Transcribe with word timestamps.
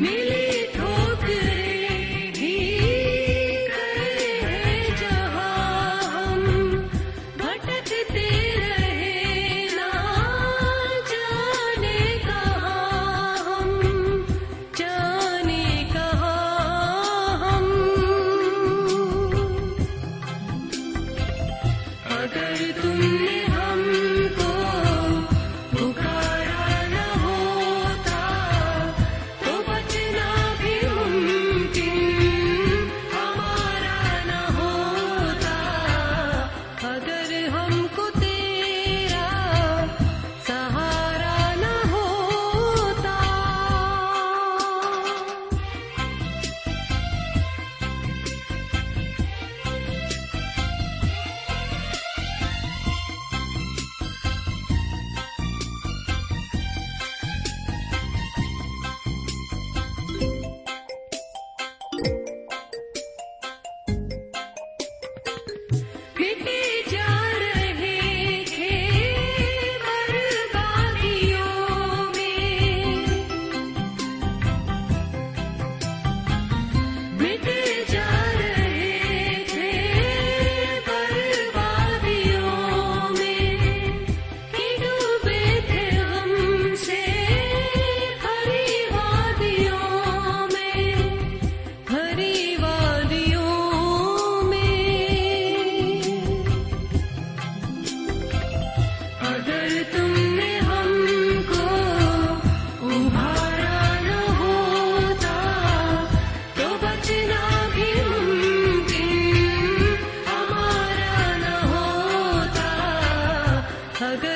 میل 0.00 0.29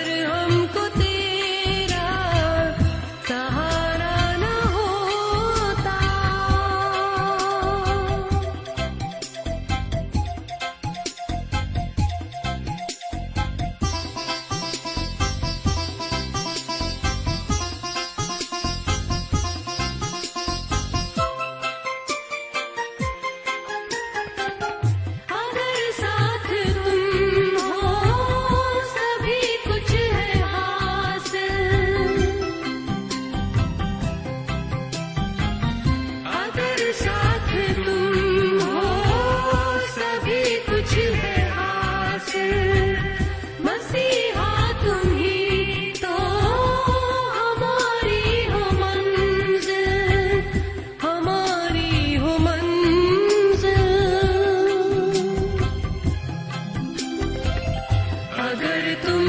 کر 0.03 0.24
تم 59.03 59.24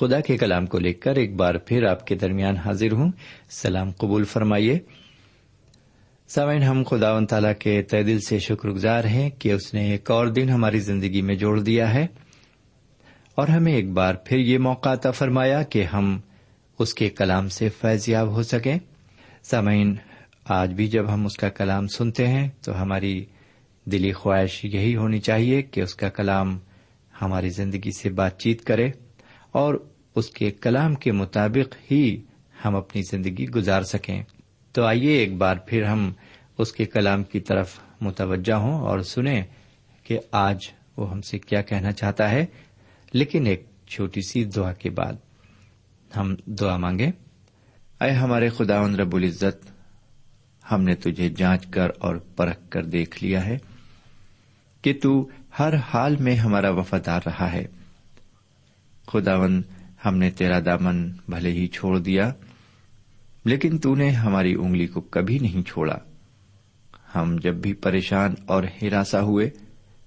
خدا 0.00 0.20
کے 0.20 0.36
کلام 0.36 0.66
کو 0.66 0.78
لے 0.78 0.92
کر 0.92 1.14
ایک 1.16 1.34
بار 1.36 1.54
پھر 1.54 1.84
آپ 1.86 2.06
کے 2.06 2.14
درمیان 2.14 2.56
حاضر 2.56 2.92
ہوں۔ 2.92 3.12
سلام 3.50 3.90
قبول 3.90 4.24
فرمائیے۔ 4.24 4.78
سامعین، 6.28 6.62
ہم 6.62 6.82
خدا 6.90 7.12
و 7.12 7.26
تعالیٰ 7.26 7.52
کے 7.58 7.82
تہ 7.82 8.02
دل 8.02 8.20
سے 8.20 8.38
شکر 8.38 8.68
گزار 8.68 9.04
ہیں 9.04 9.30
کہ 9.30 9.52
اس 9.52 9.74
نے 9.74 9.90
ایک 9.90 10.10
اور 10.10 10.26
دن 10.26 10.48
ہماری 10.48 10.80
زندگی 10.80 11.22
میں 11.22 11.34
جوڑ 11.34 11.60
دیا 11.60 11.94
ہے۔ 11.94 12.06
اور 13.34 13.48
ہمیں 13.48 13.72
ایک 13.72 13.90
بار 13.90 14.14
پھر 14.14 14.38
یہ 14.38 14.58
موقع 14.58 14.88
عطا 14.88 15.10
فرمایا 15.10 15.62
کہ 15.62 15.84
ہم 15.84 16.20
اس 16.78 16.94
کے 16.94 17.10
کلام 17.10 17.48
سے 17.48 17.68
فیضیاب 17.68 18.28
ہو 18.28 18.42
سکیں۔ 18.42 18.78
سامعین، 19.42 19.96
آج 20.44 20.72
بھی 20.72 20.86
جب 20.86 21.14
ہم 21.14 21.26
اس 21.26 21.36
کا 21.36 21.48
کلام 21.48 21.86
سنتے 21.86 22.26
ہیں 22.26 22.48
تو 22.62 22.82
ہماری 22.82 23.24
دلی 23.84 24.12
خواہش 24.12 24.64
یہی 24.64 24.96
ہونی 24.96 25.18
چاہیے 25.18 25.62
کہ 25.62 25.80
اس 25.80 25.94
کا 25.94 26.08
کلام 26.08 26.58
ہماری 27.22 27.48
زندگی 27.48 27.90
سے 27.92 28.10
بات 28.10 28.38
چیت 28.40 28.64
کرے۔ 28.64 28.90
اور 29.52 29.74
اس 30.14 30.30
کے 30.30 30.50
کلام 30.50 30.94
کے 30.94 31.12
مطابق 31.12 31.76
ہی 31.90 32.22
ہم 32.64 32.76
اپنی 32.76 33.02
زندگی 33.02 33.48
گزار 33.48 33.82
سکیں۔ 33.82 34.22
تو 34.72 34.84
آئیے 34.84 35.12
ایک 35.12 35.36
بار 35.36 35.56
پھر 35.66 35.84
ہم 35.84 36.12
اس 36.58 36.72
کے 36.72 36.84
کلام 36.84 37.24
کی 37.24 37.40
طرف 37.40 37.78
متوجہ 38.00 38.52
ہوں 38.52 38.80
اور 38.80 38.98
سنیں 38.98 39.42
کہ 40.02 40.18
آج 40.32 40.58
وہ 40.96 41.10
ہم 41.10 41.22
سے 41.22 41.38
کیا 41.38 41.62
کہنا 41.62 41.92
چاہتا 41.92 42.30
ہے۔ 42.30 42.46
لیکن 43.12 43.46
ایک 43.46 43.66
چھوٹی 43.88 44.20
سی 44.20 44.44
دعا 44.44 44.72
کے 44.72 44.90
بعد 44.90 45.12
ہم 46.16 46.34
دعا 46.46 46.76
مانگے 46.76 47.10
اے 48.00 48.10
ہمارے 48.10 48.48
خدا 48.48 48.82
رب 48.88 49.16
العزت، 49.16 49.70
ہم 50.72 50.82
نے 50.82 50.94
تجھے 50.94 51.28
جانچ 51.28 51.66
کر 51.66 51.88
اور 51.98 52.16
پرکھ 52.16 52.70
کر 52.70 52.84
دیکھ 52.84 53.24
لیا 53.24 53.46
ہے 53.46 53.58
کہ 54.82 54.94
تو 55.02 55.28
ہر 55.58 55.74
حال 55.74 56.16
میں 56.16 56.34
ہمارا 56.34 56.70
وفادار 56.70 57.20
رہا 57.26 57.52
ہے۔ 57.52 57.66
خداون، 59.12 59.62
ہم 60.04 60.16
نے 60.16 60.30
تیرا 60.30 60.60
دامن 60.64 61.10
بھلے 61.28 61.52
ہی 61.52 61.66
چھوڑ 61.66 61.98
دیا، 61.98 62.32
لیکن 63.44 63.78
تو 63.78 63.94
نے 63.94 64.10
ہماری 64.10 64.54
انگلی 64.54 64.86
کو 64.86 65.00
کبھی 65.00 65.38
نہیں 65.38 65.62
چھوڑا۔ 65.62 65.98
ہم 67.14 67.36
جب 67.42 67.54
بھی 67.54 67.72
پریشان 67.72 68.34
اور 68.46 68.62
ہراساں 68.82 69.22
ہوئے، 69.22 69.50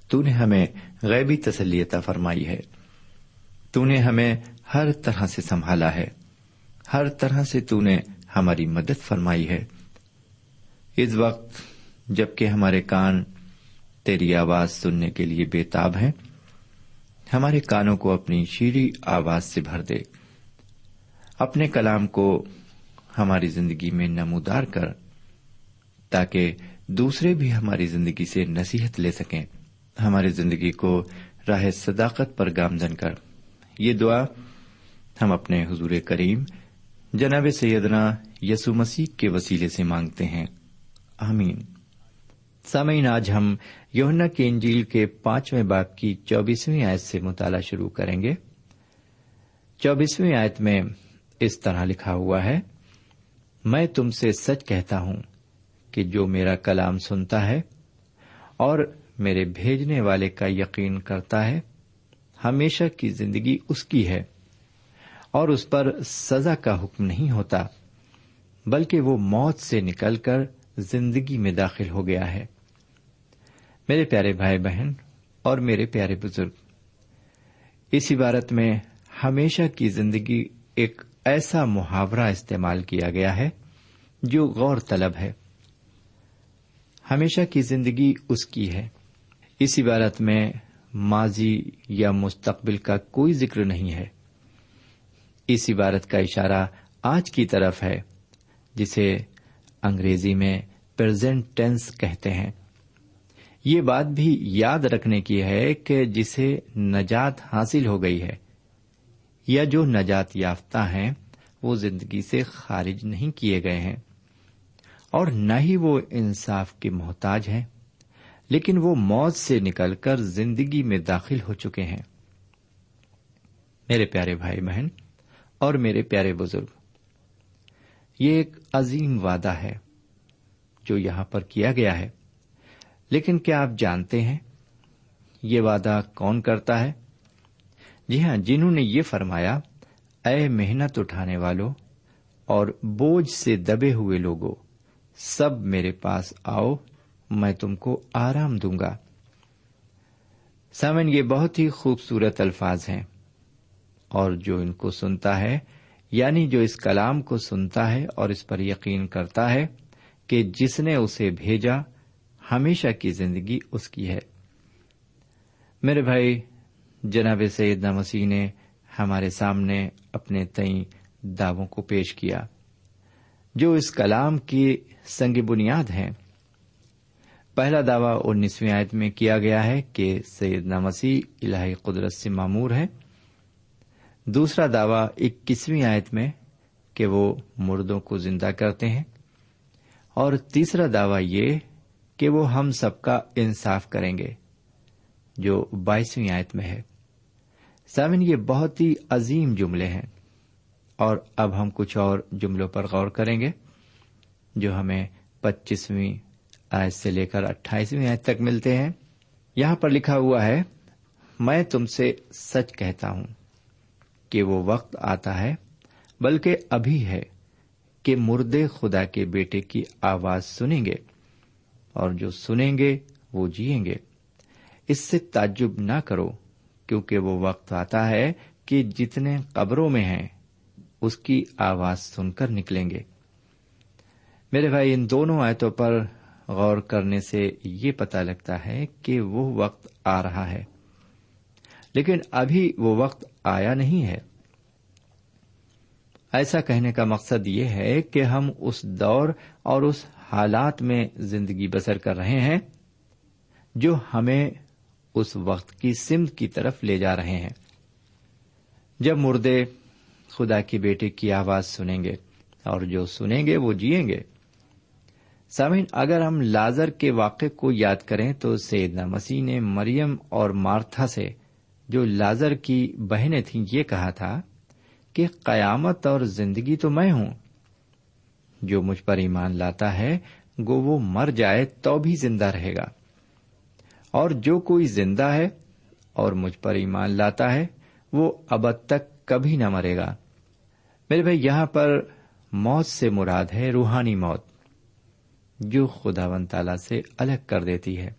تو 0.07 0.21
نے 0.21 0.29
ہمیں 0.29 0.65
غیبی 1.03 1.37
تسلیتا 1.37 1.99
فرمائی 1.99 2.47
ہے۔ 2.47 2.59
تو 3.71 3.85
نے 3.85 3.97
ہمیں 3.97 4.35
ہر 4.73 4.91
طرح 4.91 5.25
سے 5.25 5.41
سنبھالا 5.41 5.95
ہے۔ 5.95 6.07
ہر 6.93 7.09
طرح 7.09 7.43
سے 7.43 7.61
تو 7.61 7.81
نے 7.81 7.99
ہماری 8.35 8.65
مدد 8.65 9.01
فرمائی 9.01 9.49
ہے۔ 9.49 9.65
اس 10.97 11.13
وقت 11.13 11.53
جبکہ 12.07 12.47
ہمارے 12.47 12.81
کان 12.81 13.23
تیری 14.03 14.35
آواز 14.35 14.71
سننے 14.71 15.09
کے 15.09 15.25
لیے 15.25 15.45
بےتاب 15.45 15.97
ہیں 15.97 16.11
ہمارے 17.33 17.59
کانوں 17.59 17.97
کو 17.97 18.11
اپنی 18.11 18.45
شیریں 18.45 18.89
آواز 19.01 19.45
سے 19.45 19.61
بھر 19.61 19.81
دے۔ 19.81 19.95
اپنے 21.39 21.67
کلام 21.67 22.07
کو 22.07 22.45
ہماری 23.17 23.47
زندگی 23.47 23.91
میں 23.91 24.07
نمودار 24.07 24.63
کر، 24.63 24.85
تاکہ 26.09 26.55
دوسرے 26.87 27.33
بھی 27.33 27.53
ہماری 27.53 27.87
زندگی 27.87 28.25
سے 28.25 28.45
نصیحت 28.45 28.99
لے 28.99 29.11
سکیں۔ 29.11 29.45
ہماری 30.01 30.29
زندگی 30.29 30.71
کو 30.71 31.03
راہ 31.47 31.69
صداقت 31.71 32.37
پر 32.37 32.49
گامزن 32.57 32.95
کر۔ 32.95 33.13
یہ 33.79 33.93
دعا 33.93 34.25
ہم 35.21 35.31
اپنے 35.31 35.65
حضور 35.65 35.91
کریم، 36.05 36.43
جناب 37.13 37.47
سیدنا 37.59 38.15
یسو 38.41 38.73
مسیح 38.73 39.05
کے 39.17 39.29
وسیلے 39.29 39.69
سے 39.69 39.83
مانگتے 39.83 40.25
ہیں۔ 40.25 40.45
آمین۔ 41.17 41.61
سامعین، 42.65 43.07
آج 43.07 43.31
ہم 43.31 43.55
یونا 43.93 44.27
کی 44.27 44.47
انجیل 44.47 44.83
کے 44.83 45.05
پانچویں 45.05 45.63
باپ 45.63 45.97
کی 45.97 46.15
چوبیسویں 46.25 46.83
آیت 46.83 47.01
سے 47.01 47.19
مطالعہ 47.19 47.59
شروع 47.59 47.89
کریں 47.89 48.21
گے۔ 48.21 48.33
چوبیسویں 49.77 50.35
آیت 50.35 50.61
میں 50.61 50.81
اس 51.39 51.59
طرح 51.59 51.83
لکھا 51.83 52.13
ہوا 52.13 52.43
ہے، 52.43 52.59
میں 53.65 53.87
تم 53.87 54.09
سے 54.09 54.31
سچ 54.31 54.65
کہتا 54.65 55.01
ہوں 55.01 55.21
کہ 55.91 56.03
جو 56.03 56.27
میرا 56.27 56.55
کلام 56.55 56.97
سنتا 56.97 57.47
ہے 57.47 57.61
اور 58.57 58.95
میرے 59.19 59.45
بھیجنے 59.45 60.01
والے 60.01 60.29
کا 60.29 60.45
یقین 60.49 60.99
کرتا 60.99 61.47
ہے، 61.47 61.59
ہمیشہ 62.43 62.83
کی 62.97 63.09
زندگی 63.09 63.57
اس 63.69 63.85
کی 63.85 64.07
ہے 64.07 64.23
اور 65.31 65.49
اس 65.49 65.69
پر 65.69 66.01
سزا 66.05 66.55
کا 66.55 66.83
حکم 66.83 67.05
نہیں 67.05 67.31
ہوتا، 67.31 67.65
بلکہ 68.65 69.01
وہ 69.01 69.17
موت 69.17 69.59
سے 69.59 69.81
نکل 69.81 70.15
کر 70.15 70.39
زندگی 70.77 71.37
میں 71.37 71.51
داخل 71.51 71.89
ہو 71.89 72.07
گیا 72.07 72.33
ہے۔ 72.33 72.45
میرے 73.89 74.05
پیارے 74.05 74.33
بھائی 74.33 74.57
بہن 74.57 74.93
اور 75.41 75.57
میرے 75.57 75.85
پیارے 75.85 76.15
بزرگ، 76.15 76.49
اس 77.91 78.11
عبارت 78.11 78.53
میں 78.53 78.79
ہمیشہ 79.23 79.61
کی 79.75 79.89
زندگی 79.89 80.43
ایک 80.75 81.01
ایسا 81.25 81.65
محاورہ 81.65 82.19
استعمال 82.19 82.83
کیا 82.83 83.09
گیا 83.09 83.37
ہے 83.37 83.49
جو 84.23 84.45
غور 84.45 84.77
طلب 84.77 85.11
ہے۔ 85.19 85.33
ہمیشہ 87.11 87.41
کی 87.49 87.61
زندگی 87.61 88.13
اس 88.29 88.45
کی 88.45 88.73
ہے۔ 88.73 88.87
اس 89.59 89.79
عبارت 89.79 90.21
میں 90.21 90.51
ماضی 90.93 91.61
یا 91.89 92.11
مستقبل 92.11 92.77
کا 92.77 92.97
کوئی 92.97 93.33
ذکر 93.33 93.65
نہیں 93.65 93.93
ہے۔ 93.93 94.05
اس 95.47 95.69
عبارت 95.69 96.09
کا 96.09 96.17
اشارہ 96.17 96.65
آج 97.03 97.31
کی 97.31 97.45
طرف 97.45 97.83
ہے، 97.83 98.01
جسے 98.75 99.17
انگریزی 99.83 100.33
میں 100.33 100.61
پرزینٹ 100.97 101.45
ٹینس 101.53 101.97
کہتے 101.97 102.31
ہیں۔ 102.31 102.51
یہ 103.63 103.81
بات 103.81 104.05
بھی 104.05 104.37
یاد 104.41 104.79
رکھنے 104.79 105.21
کی 105.21 105.43
ہے 105.43 105.73
کہ 105.73 106.05
جسے 106.05 106.59
نجات 106.75 107.53
حاصل 107.53 107.85
ہو 107.85 108.03
گئی 108.03 108.21
ہے 108.21 108.35
یا 109.47 109.63
جو 109.63 109.85
نجات 109.85 110.35
یافتہ 110.35 110.77
ہیں، 110.77 111.11
وہ 111.61 111.75
زندگی 111.75 112.21
سے 112.21 112.43
خارج 112.43 113.05
نہیں 113.05 113.31
کیے 113.31 113.63
گئے 113.63 113.79
ہیں۔ 113.79 113.95
اور 115.11 115.27
نہ 115.27 115.53
ہی 115.59 115.75
وہ 115.75 115.99
انصاف 116.09 116.73
کے 116.73 116.89
محتاج 116.89 117.49
ہیں، 117.49 117.65
لیکن 118.49 118.77
وہ 118.77 118.95
موت 118.95 119.35
سے 119.35 119.59
نکل 119.59 119.95
کر 119.95 120.17
زندگی 120.17 120.83
میں 120.83 120.97
داخل 120.97 121.37
ہو 121.47 121.53
چکے 121.53 121.83
ہیں۔ 121.83 122.01
میرے 123.89 124.05
پیارے 124.05 124.35
بھائی 124.35 124.61
بہن 124.61 124.87
اور 125.57 125.73
میرے 125.73 126.01
پیارے 126.01 126.33
بزرگ، 126.33 126.65
یہ 128.19 128.31
ایک 128.31 128.55
عظیم 128.73 129.23
وعدہ 129.23 129.53
ہے 129.53 129.77
جو 130.83 130.97
یہاں 130.97 131.25
پر 131.25 131.41
کیا 131.41 131.71
گیا 131.71 131.99
ہے۔ 131.99 132.09
لیکن 133.11 133.39
کیا 133.39 133.61
آپ 133.61 133.69
جانتے 133.77 134.21
ہیں؟ 134.21 134.37
یہ 135.43 135.61
وعدہ 135.61 136.01
کون 136.15 136.41
کرتا 136.41 136.79
ہے؟ 136.79 136.91
جی 138.07 138.23
ہاں 138.23 138.37
جنہوں 138.37 138.71
نے 138.71 138.81
یہ 138.81 139.01
فرمایا، 139.01 139.59
اے 140.25 140.49
محنت 140.49 140.99
اٹھانے 140.99 141.37
والوں 141.37 141.73
اور 142.45 142.67
بوجھ 142.83 143.29
سے 143.29 143.55
دبے 143.55 143.93
ہوئے 143.93 144.17
لوگوں 144.17 144.55
سب 145.17 145.61
میرے 145.61 145.91
پاس 145.91 146.33
آؤ، 146.43 146.75
میں 147.29 147.53
تم 147.53 147.75
کو 147.75 148.01
آرام 148.13 148.57
دوں 148.57 148.79
گا۔ 148.79 148.97
سمن 150.73 151.09
یہ 151.09 151.21
بہت 151.21 151.59
ہی 151.59 151.69
خوبصورت 151.69 152.41
الفاظ 152.41 152.89
ہیں۔ 152.89 153.03
اور 154.07 154.31
جو 154.31 154.57
ان 154.57 154.73
کو 154.73 154.91
سنتا 154.91 155.39
ہے 155.39 155.59
یعنی 156.11 156.47
جو 156.47 156.59
اس 156.59 156.75
کلام 156.75 157.21
کو 157.21 157.37
سنتا 157.37 157.91
ہے 157.91 158.05
اور 158.15 158.29
اس 158.29 158.47
پر 158.47 158.59
یقین 158.59 159.07
کرتا 159.07 159.53
ہے 159.53 159.67
کہ 160.27 160.43
جس 160.43 160.79
نے 160.79 160.95
اسے 160.95 161.29
بھیجا 161.29 161.73
ہمیشہ 162.51 162.87
کی 162.87 163.09
زندگی 163.09 163.59
اس 163.71 163.89
کی 163.89 164.09
ہے۔ 164.09 164.19
میرے 165.83 166.01
بھائی، 166.01 166.41
جناب 167.03 167.41
سید 167.51 167.85
مسیح 167.85 168.27
نے 168.27 168.49
ہمارے 168.99 169.29
سامنے 169.29 169.89
اپنے 170.13 170.45
تئیں 170.45 170.83
دعووں 171.25 171.67
کو 171.67 171.81
پیش 171.81 172.13
کیا، 172.13 172.41
جو 173.55 173.73
اس 173.73 173.91
کلام 173.91 174.37
کی 174.37 174.77
سنگ 175.05 175.41
بنیاد 175.41 175.89
ہیں۔ 175.89 176.11
پہلا 177.55 177.81
دعوی 177.87 178.21
انیسویں 178.23 178.71
آیت 178.71 178.93
میں 178.93 179.09
کیا 179.09 179.37
گیا 179.37 179.63
ہے 179.63 179.81
کہ 179.81 180.21
سید 180.37 180.65
مسیح 180.65 181.21
الہی 181.41 181.73
قدرت 181.73 182.13
سے 182.13 182.29
معمور 182.29 182.71
ہے 182.71 182.85
دوسرا 184.25 184.67
دعوی 184.73 185.25
اکیسویں 185.25 185.83
آیت 185.83 186.13
میں 186.13 186.31
کہ 186.93 187.05
وہ 187.05 187.35
مردوں 187.57 187.99
کو 187.99 188.17
زندہ 188.17 188.45
کرتے 188.45 188.89
ہیں۔ 188.89 189.03
اور 190.13 190.33
تیسرا 190.37 190.85
دعوی 190.93 191.23
یہ 191.25 191.59
کہ 192.21 192.29
وہ 192.29 192.53
ہم 192.53 192.71
سب 192.71 193.01
کا 193.01 193.19
انصاف 193.35 193.89
کریں 193.89 194.17
گے، 194.17 194.33
جو 195.37 195.65
بائیسویں 195.83 196.29
آیت 196.29 196.55
میں 196.55 196.65
ہے۔ 196.65 196.81
سامن 197.87 198.21
یہ 198.21 198.35
بہت 198.35 198.81
ہی 198.81 198.93
عظیم 199.09 199.55
جملے 199.55 199.87
ہیں 199.87 200.01
اور 200.95 201.17
اب 201.35 201.61
ہم 201.61 201.69
کچھ 201.73 201.97
اور 201.97 202.19
جملوں 202.31 202.67
پر 202.67 202.87
غور 202.87 203.07
کریں 203.07 203.41
گے، 203.41 203.51
جو 204.55 204.75
ہمیں 204.75 205.07
پچیسویں 205.41 206.13
آیت 206.71 206.93
سے 206.93 207.11
لے 207.11 207.25
کر 207.25 207.43
اٹھائیسویں 207.43 208.07
آیت 208.07 208.23
تک 208.23 208.41
ملتے 208.41 208.77
ہیں۔ 208.77 208.89
یہاں 209.55 209.75
پر 209.75 209.89
لکھا 209.89 210.17
ہوا 210.17 210.45
ہے، 210.45 210.63
میں 211.39 211.63
تم 211.63 211.85
سے 211.85 212.13
سچ 212.33 212.71
کہتا 212.77 213.11
ہوں 213.11 213.27
کہ 214.29 214.43
وہ 214.43 214.63
وقت 214.63 214.95
آتا 214.99 215.41
ہے، 215.41 215.55
بلکہ 216.21 216.57
ابھی 216.69 217.05
ہے 217.05 217.23
کہ 218.03 218.15
مردے 218.15 218.67
خدا 218.67 219.03
کے 219.03 219.25
بیٹے 219.25 219.61
کی 219.61 219.83
آواز 220.01 220.45
سنیں 220.45 220.85
گے۔ 220.85 221.10
اور 221.93 222.11
جو 222.11 222.31
سنیں 222.31 222.77
گے 222.77 222.97
وہ 223.33 223.47
جیئیں 223.47 223.85
گے۔ 223.85 223.95
اس 224.87 224.99
سے 224.99 225.19
تعجب 225.19 225.71
نہ 225.77 225.99
کرو، 226.05 226.31
کیونکہ 226.87 227.17
وہ 227.17 227.39
وقت 227.39 227.73
آتا 227.73 228.09
ہے 228.09 228.33
کہ 228.65 228.83
جتنے 228.83 229.37
قبروں 229.53 229.89
میں 229.89 230.05
ہیں، 230.05 230.27
اس 231.01 231.17
کی 231.17 231.43
آواز 231.57 231.99
سن 231.99 232.31
کر 232.31 232.51
نکلیں 232.51 232.89
گے۔ 232.89 232.99
میرے 234.51 234.69
بھائی، 234.69 234.93
ان 234.93 235.09
دونوں 235.09 235.41
آیتوں 235.41 235.71
پر 235.71 236.05
غور 236.47 236.77
کرنے 236.77 237.19
سے 237.19 237.51
یہ 237.63 237.91
پتا 237.91 238.21
لگتا 238.21 238.65
ہے 238.65 238.85
کہ 239.01 239.21
وہ 239.21 239.53
وقت 239.53 239.87
آ 240.03 240.23
رہا 240.23 240.51
ہے۔ 240.51 240.63
لیکن 241.93 242.17
ابھی 242.31 242.73
وہ 242.77 242.95
وقت 242.95 243.25
آیا 243.43 243.73
نہیں 243.73 244.05
ہے۔ 244.05 244.17
ایسا 246.33 246.61
کہنے 246.61 246.91
کا 246.91 247.03
مقصد 247.03 247.47
یہ 247.47 247.65
ہے 247.65 248.01
کہ 248.01 248.23
ہم 248.23 248.51
اس 248.59 248.83
دور 248.83 249.29
اور 249.63 249.81
اس 249.81 250.05
حالات 250.31 250.81
میں 250.81 251.07
زندگی 251.15 251.67
بسر 251.67 251.97
کر 251.97 252.17
رہے 252.17 252.39
ہیں 252.39 252.59
جو 253.75 253.95
ہمیں 254.13 254.49
اس 255.15 255.35
وقت 255.35 255.71
کی 255.71 255.93
سمت 255.93 256.37
کی 256.37 256.47
طرف 256.47 256.83
لے 256.83 256.97
جا 256.97 257.15
رہے 257.15 257.37
ہیں۔ 257.37 257.49
جب 258.99 259.17
مردے 259.17 259.65
خدا 260.27 260.61
کی 260.61 260.79
بیٹے 260.79 261.09
کی 261.09 261.31
آواز 261.31 261.65
سنیں 261.65 262.03
گے 262.03 262.13
اور 262.63 262.81
جو 262.81 263.05
سنیں 263.05 263.45
گے 263.45 263.57
وہ 263.57 263.73
جیئیں 263.73 264.07
گے۔ 264.07 264.21
سامن 265.49 265.83
اگر 265.91 266.21
ہم 266.21 266.41
لازر 266.41 266.89
کے 266.89 267.11
واقع 267.11 267.45
کو 267.55 267.71
یاد 267.71 267.95
کریں 267.95 268.33
تو 268.33 268.57
سیدنا 268.57 269.05
مسیح 269.05 269.43
نے 269.43 269.59
مریم 269.59 270.15
اور 270.29 270.49
مارتھا 270.49 271.07
سے 271.07 271.29
جو 271.89 272.05
لازر 272.05 272.53
کی 272.53 272.93
بہنیں 273.09 273.41
تھیں 273.41 273.65
یہ 273.71 273.83
کہا 273.83 274.09
تھا 274.09 274.41
کہ 275.13 275.27
قیامت 275.43 276.07
اور 276.07 276.21
زندگی 276.21 276.75
تو 276.75 276.89
میں 276.89 277.11
ہوں 277.11 277.33
جو 278.61 278.81
مجھ 278.81 279.03
پر 279.03 279.17
ایمان 279.17 279.55
لاتا 279.55 279.97
ہے، 279.97 280.19
گو 280.67 280.81
وہ 280.81 280.99
مر 280.99 281.29
جائے 281.29 281.65
تو 281.65 281.99
بھی 281.99 282.15
زندہ 282.15 282.45
رہے 282.45 282.75
گا۔ 282.75 282.85
اور 284.11 284.29
جو 284.29 284.59
کوئی 284.59 284.85
زندہ 284.85 285.23
ہے 285.23 285.49
اور 286.13 286.31
مجھ 286.31 286.57
پر 286.57 286.75
ایمان 286.75 287.11
لاتا 287.11 287.53
ہے، 287.53 287.67
وہ 288.13 288.33
ابد 288.49 288.85
تک 288.85 289.25
کبھی 289.25 289.55
نہ 289.55 289.69
مرے 289.69 289.95
گا۔ 289.95 290.15
میرے 291.09 291.21
بھائی، 291.21 291.45
یہاں 291.45 291.65
پر 291.65 292.01
موت 292.51 292.85
سے 292.85 293.09
مراد 293.09 293.45
ہے 293.53 293.71
روحانی 293.71 294.15
موت، 294.15 294.45
جو 295.59 295.87
خدا 295.87 296.27
ون 296.27 296.45
تعالی 296.45 296.77
سے 296.77 297.01
الگ 297.17 297.45
کر 297.45 297.63
دیتی 297.63 297.97
ہے۔ 297.97 298.11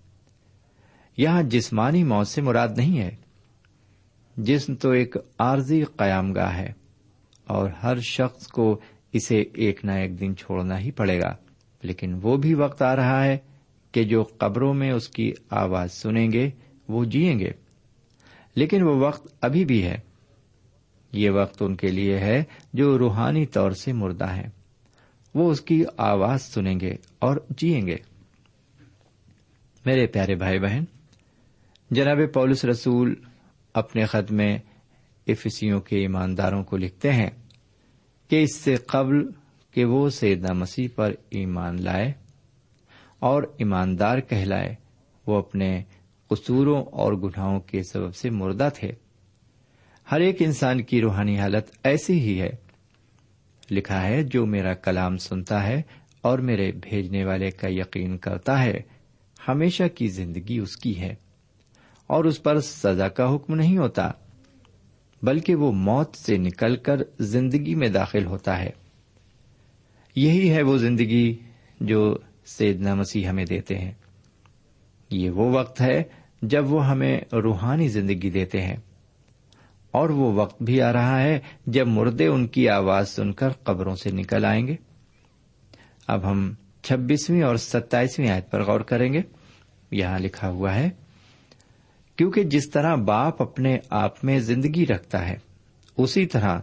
یہاں 1.16 1.42
جسمانی 1.42 2.04
موت 2.04 2.28
سے 2.28 2.42
مراد 2.42 2.68
نہیں 2.76 2.98
ہے۔ 2.98 3.16
جسم 4.36 4.74
تو 4.74 4.90
ایک 4.90 5.16
عارضی 5.38 5.84
قیام 5.84 6.32
گاہ 6.32 6.56
ہے 6.56 6.72
اور 7.46 7.70
ہر 7.82 8.00
شخص 8.00 8.46
کو 8.46 8.80
اسے 9.12 9.44
ایک 9.54 9.84
نہ 9.84 9.92
ایک 9.92 10.20
دن 10.20 10.36
چھوڑنا 10.36 10.78
ہی 10.78 10.90
پڑے 10.90 11.20
گا۔ 11.20 11.34
لیکن 11.82 12.18
وہ 12.22 12.36
بھی 12.36 12.54
وقت 12.54 12.82
آ 12.82 12.96
رہا 12.96 13.24
ہے 13.24 13.38
کہ 13.92 14.04
جو 14.04 14.24
قبروں 14.38 14.74
میں 14.74 14.90
اس 14.90 15.08
کی 15.08 15.32
آواز 15.50 15.92
سنیں 15.92 16.32
گے، 16.32 16.50
وہ 16.88 17.04
جیئیں 17.04 17.38
گے۔ 17.38 17.50
لیکن 18.54 18.82
وہ 18.82 18.94
وقت 18.94 19.34
ابھی 19.40 19.64
بھی 19.64 19.82
ہے۔ 19.82 19.98
یہ 21.12 21.30
وقت 21.30 21.62
ان 21.62 21.76
کے 21.76 21.90
لیے 21.90 22.18
ہے 22.18 22.44
جو 22.72 22.98
روحانی 22.98 23.46
طور 23.46 23.70
سے 23.70 23.92
مردہ 23.92 24.36
ہیں۔ 24.36 24.48
وہ 25.34 25.50
اس 25.50 25.60
کی 25.60 25.84
آواز 25.96 26.42
سنیں 26.42 26.80
گے 26.80 26.94
اور 27.18 27.36
جیئیں 27.50 27.86
گے۔ 27.86 27.96
میرے 29.86 30.06
پیارے 30.06 30.34
بھائی 30.34 30.58
بہن، 30.58 30.84
جناب 31.90 32.18
پولس 32.34 32.64
رسول 32.64 33.14
اپنے 33.74 34.04
خط 34.04 34.32
میں 34.32 34.58
افسیوں 35.26 35.80
کے 35.80 35.96
ایمانداروں 35.96 36.64
کو 36.64 36.76
لکھتے 36.76 37.12
ہیں۔ 37.12 37.30
کہ 38.32 38.42
اس 38.42 38.56
سے 38.56 38.76
قبل 38.76 39.28
کہ 39.70 39.84
وہ 39.84 40.10
سیدنا 40.10 40.52
مسیح 40.52 40.88
پر 40.94 41.14
ایمان 41.30 41.82
لائے 41.82 42.12
اور 43.18 43.42
ایماندار 43.42 44.18
کہلائے، 44.18 44.74
وہ 45.26 45.38
اپنے 45.38 45.82
قصوروں 46.28 46.84
اور 46.84 47.12
گناہوں 47.12 47.60
کے 47.60 47.82
سبب 47.82 48.14
سے 48.14 48.30
مردہ 48.30 48.68
تھے۔ 48.74 48.92
ہر 50.12 50.20
ایک 50.20 50.36
انسان 50.40 50.82
کی 50.82 51.00
روحانی 51.00 51.38
حالت 51.38 51.66
ایسی 51.84 52.20
ہی 52.20 52.40
ہے۔ 52.40 52.50
لکھا 53.70 54.06
ہے، 54.06 54.22
جو 54.22 54.46
میرا 54.46 54.74
کلام 54.74 55.16
سنتا 55.16 55.66
ہے 55.66 55.82
اور 56.22 56.38
میرے 56.38 56.72
بھیجنے 56.72 57.24
والے 57.24 57.50
کا 57.50 57.68
یقین 57.70 58.18
کرتا 58.18 58.62
ہے، 58.64 58.80
ہمیشہ 59.48 59.84
کی 59.94 60.08
زندگی 60.08 60.58
اس 60.58 60.76
کی 60.76 61.00
ہے 61.00 61.14
اور 62.06 62.24
اس 62.24 62.42
پر 62.42 62.60
سزا 62.60 63.08
کا 63.08 63.34
حکم 63.34 63.54
نہیں 63.54 63.78
ہوتا۔ 63.78 64.10
بلکہ 65.22 65.54
وہ 65.54 65.72
موت 65.72 66.16
سے 66.16 66.36
نکل 66.36 66.76
کر 66.76 67.02
زندگی 67.18 67.74
میں 67.74 67.88
داخل 67.88 68.26
ہوتا 68.26 68.58
ہے۔ 68.58 68.70
یہی 70.16 70.50
ہے 70.50 70.62
وہ 70.62 70.78
زندگی 70.78 71.38
جو 71.80 72.18
سیدنا 72.44 72.94
مسیح 72.94 73.28
ہمیں 73.28 73.44
دیتے 73.44 73.78
ہیں۔ 73.78 73.92
یہ 75.10 75.30
وہ 75.30 75.58
وقت 75.58 75.80
ہے 75.80 76.02
جب 76.42 76.72
وہ 76.72 76.86
ہمیں 76.86 77.20
روحانی 77.32 77.88
زندگی 77.88 78.30
دیتے 78.30 78.62
ہیں۔ 78.62 78.76
اور 79.90 80.08
وہ 80.08 80.32
وقت 80.32 80.62
بھی 80.62 80.82
آ 80.82 80.92
رہا 80.92 81.22
ہے 81.22 81.38
جب 81.66 81.86
مردے 81.86 82.26
ان 82.26 82.46
کی 82.46 82.68
آواز 82.68 83.08
سن 83.08 83.32
کر 83.32 83.48
قبروں 83.48 83.96
سے 83.96 84.10
نکل 84.10 84.44
آئیں 84.44 84.66
گے۔ 84.66 84.76
اب 86.06 86.30
ہم 86.30 86.54
چھبیسویں 86.82 87.42
اور 87.42 87.56
ستائیسویں 87.56 88.28
آیت 88.28 88.50
پر 88.50 88.62
غور 88.62 88.80
کریں 88.80 89.12
گے۔ 89.12 89.20
یہاں 89.90 90.18
لکھا 90.18 90.48
ہوا 90.48 90.74
ہے 90.74 90.90
کیونکہ 92.22 92.42
جس 92.42 92.70
طرح 92.70 92.94
باپ 92.94 93.42
اپنے 93.42 93.78
آپ 93.90 94.24
میں 94.24 94.38
زندگی 94.38 94.86
رکھتا 94.86 95.28
ہے، 95.28 95.34
اسی 95.98 96.26
طرح 96.26 96.60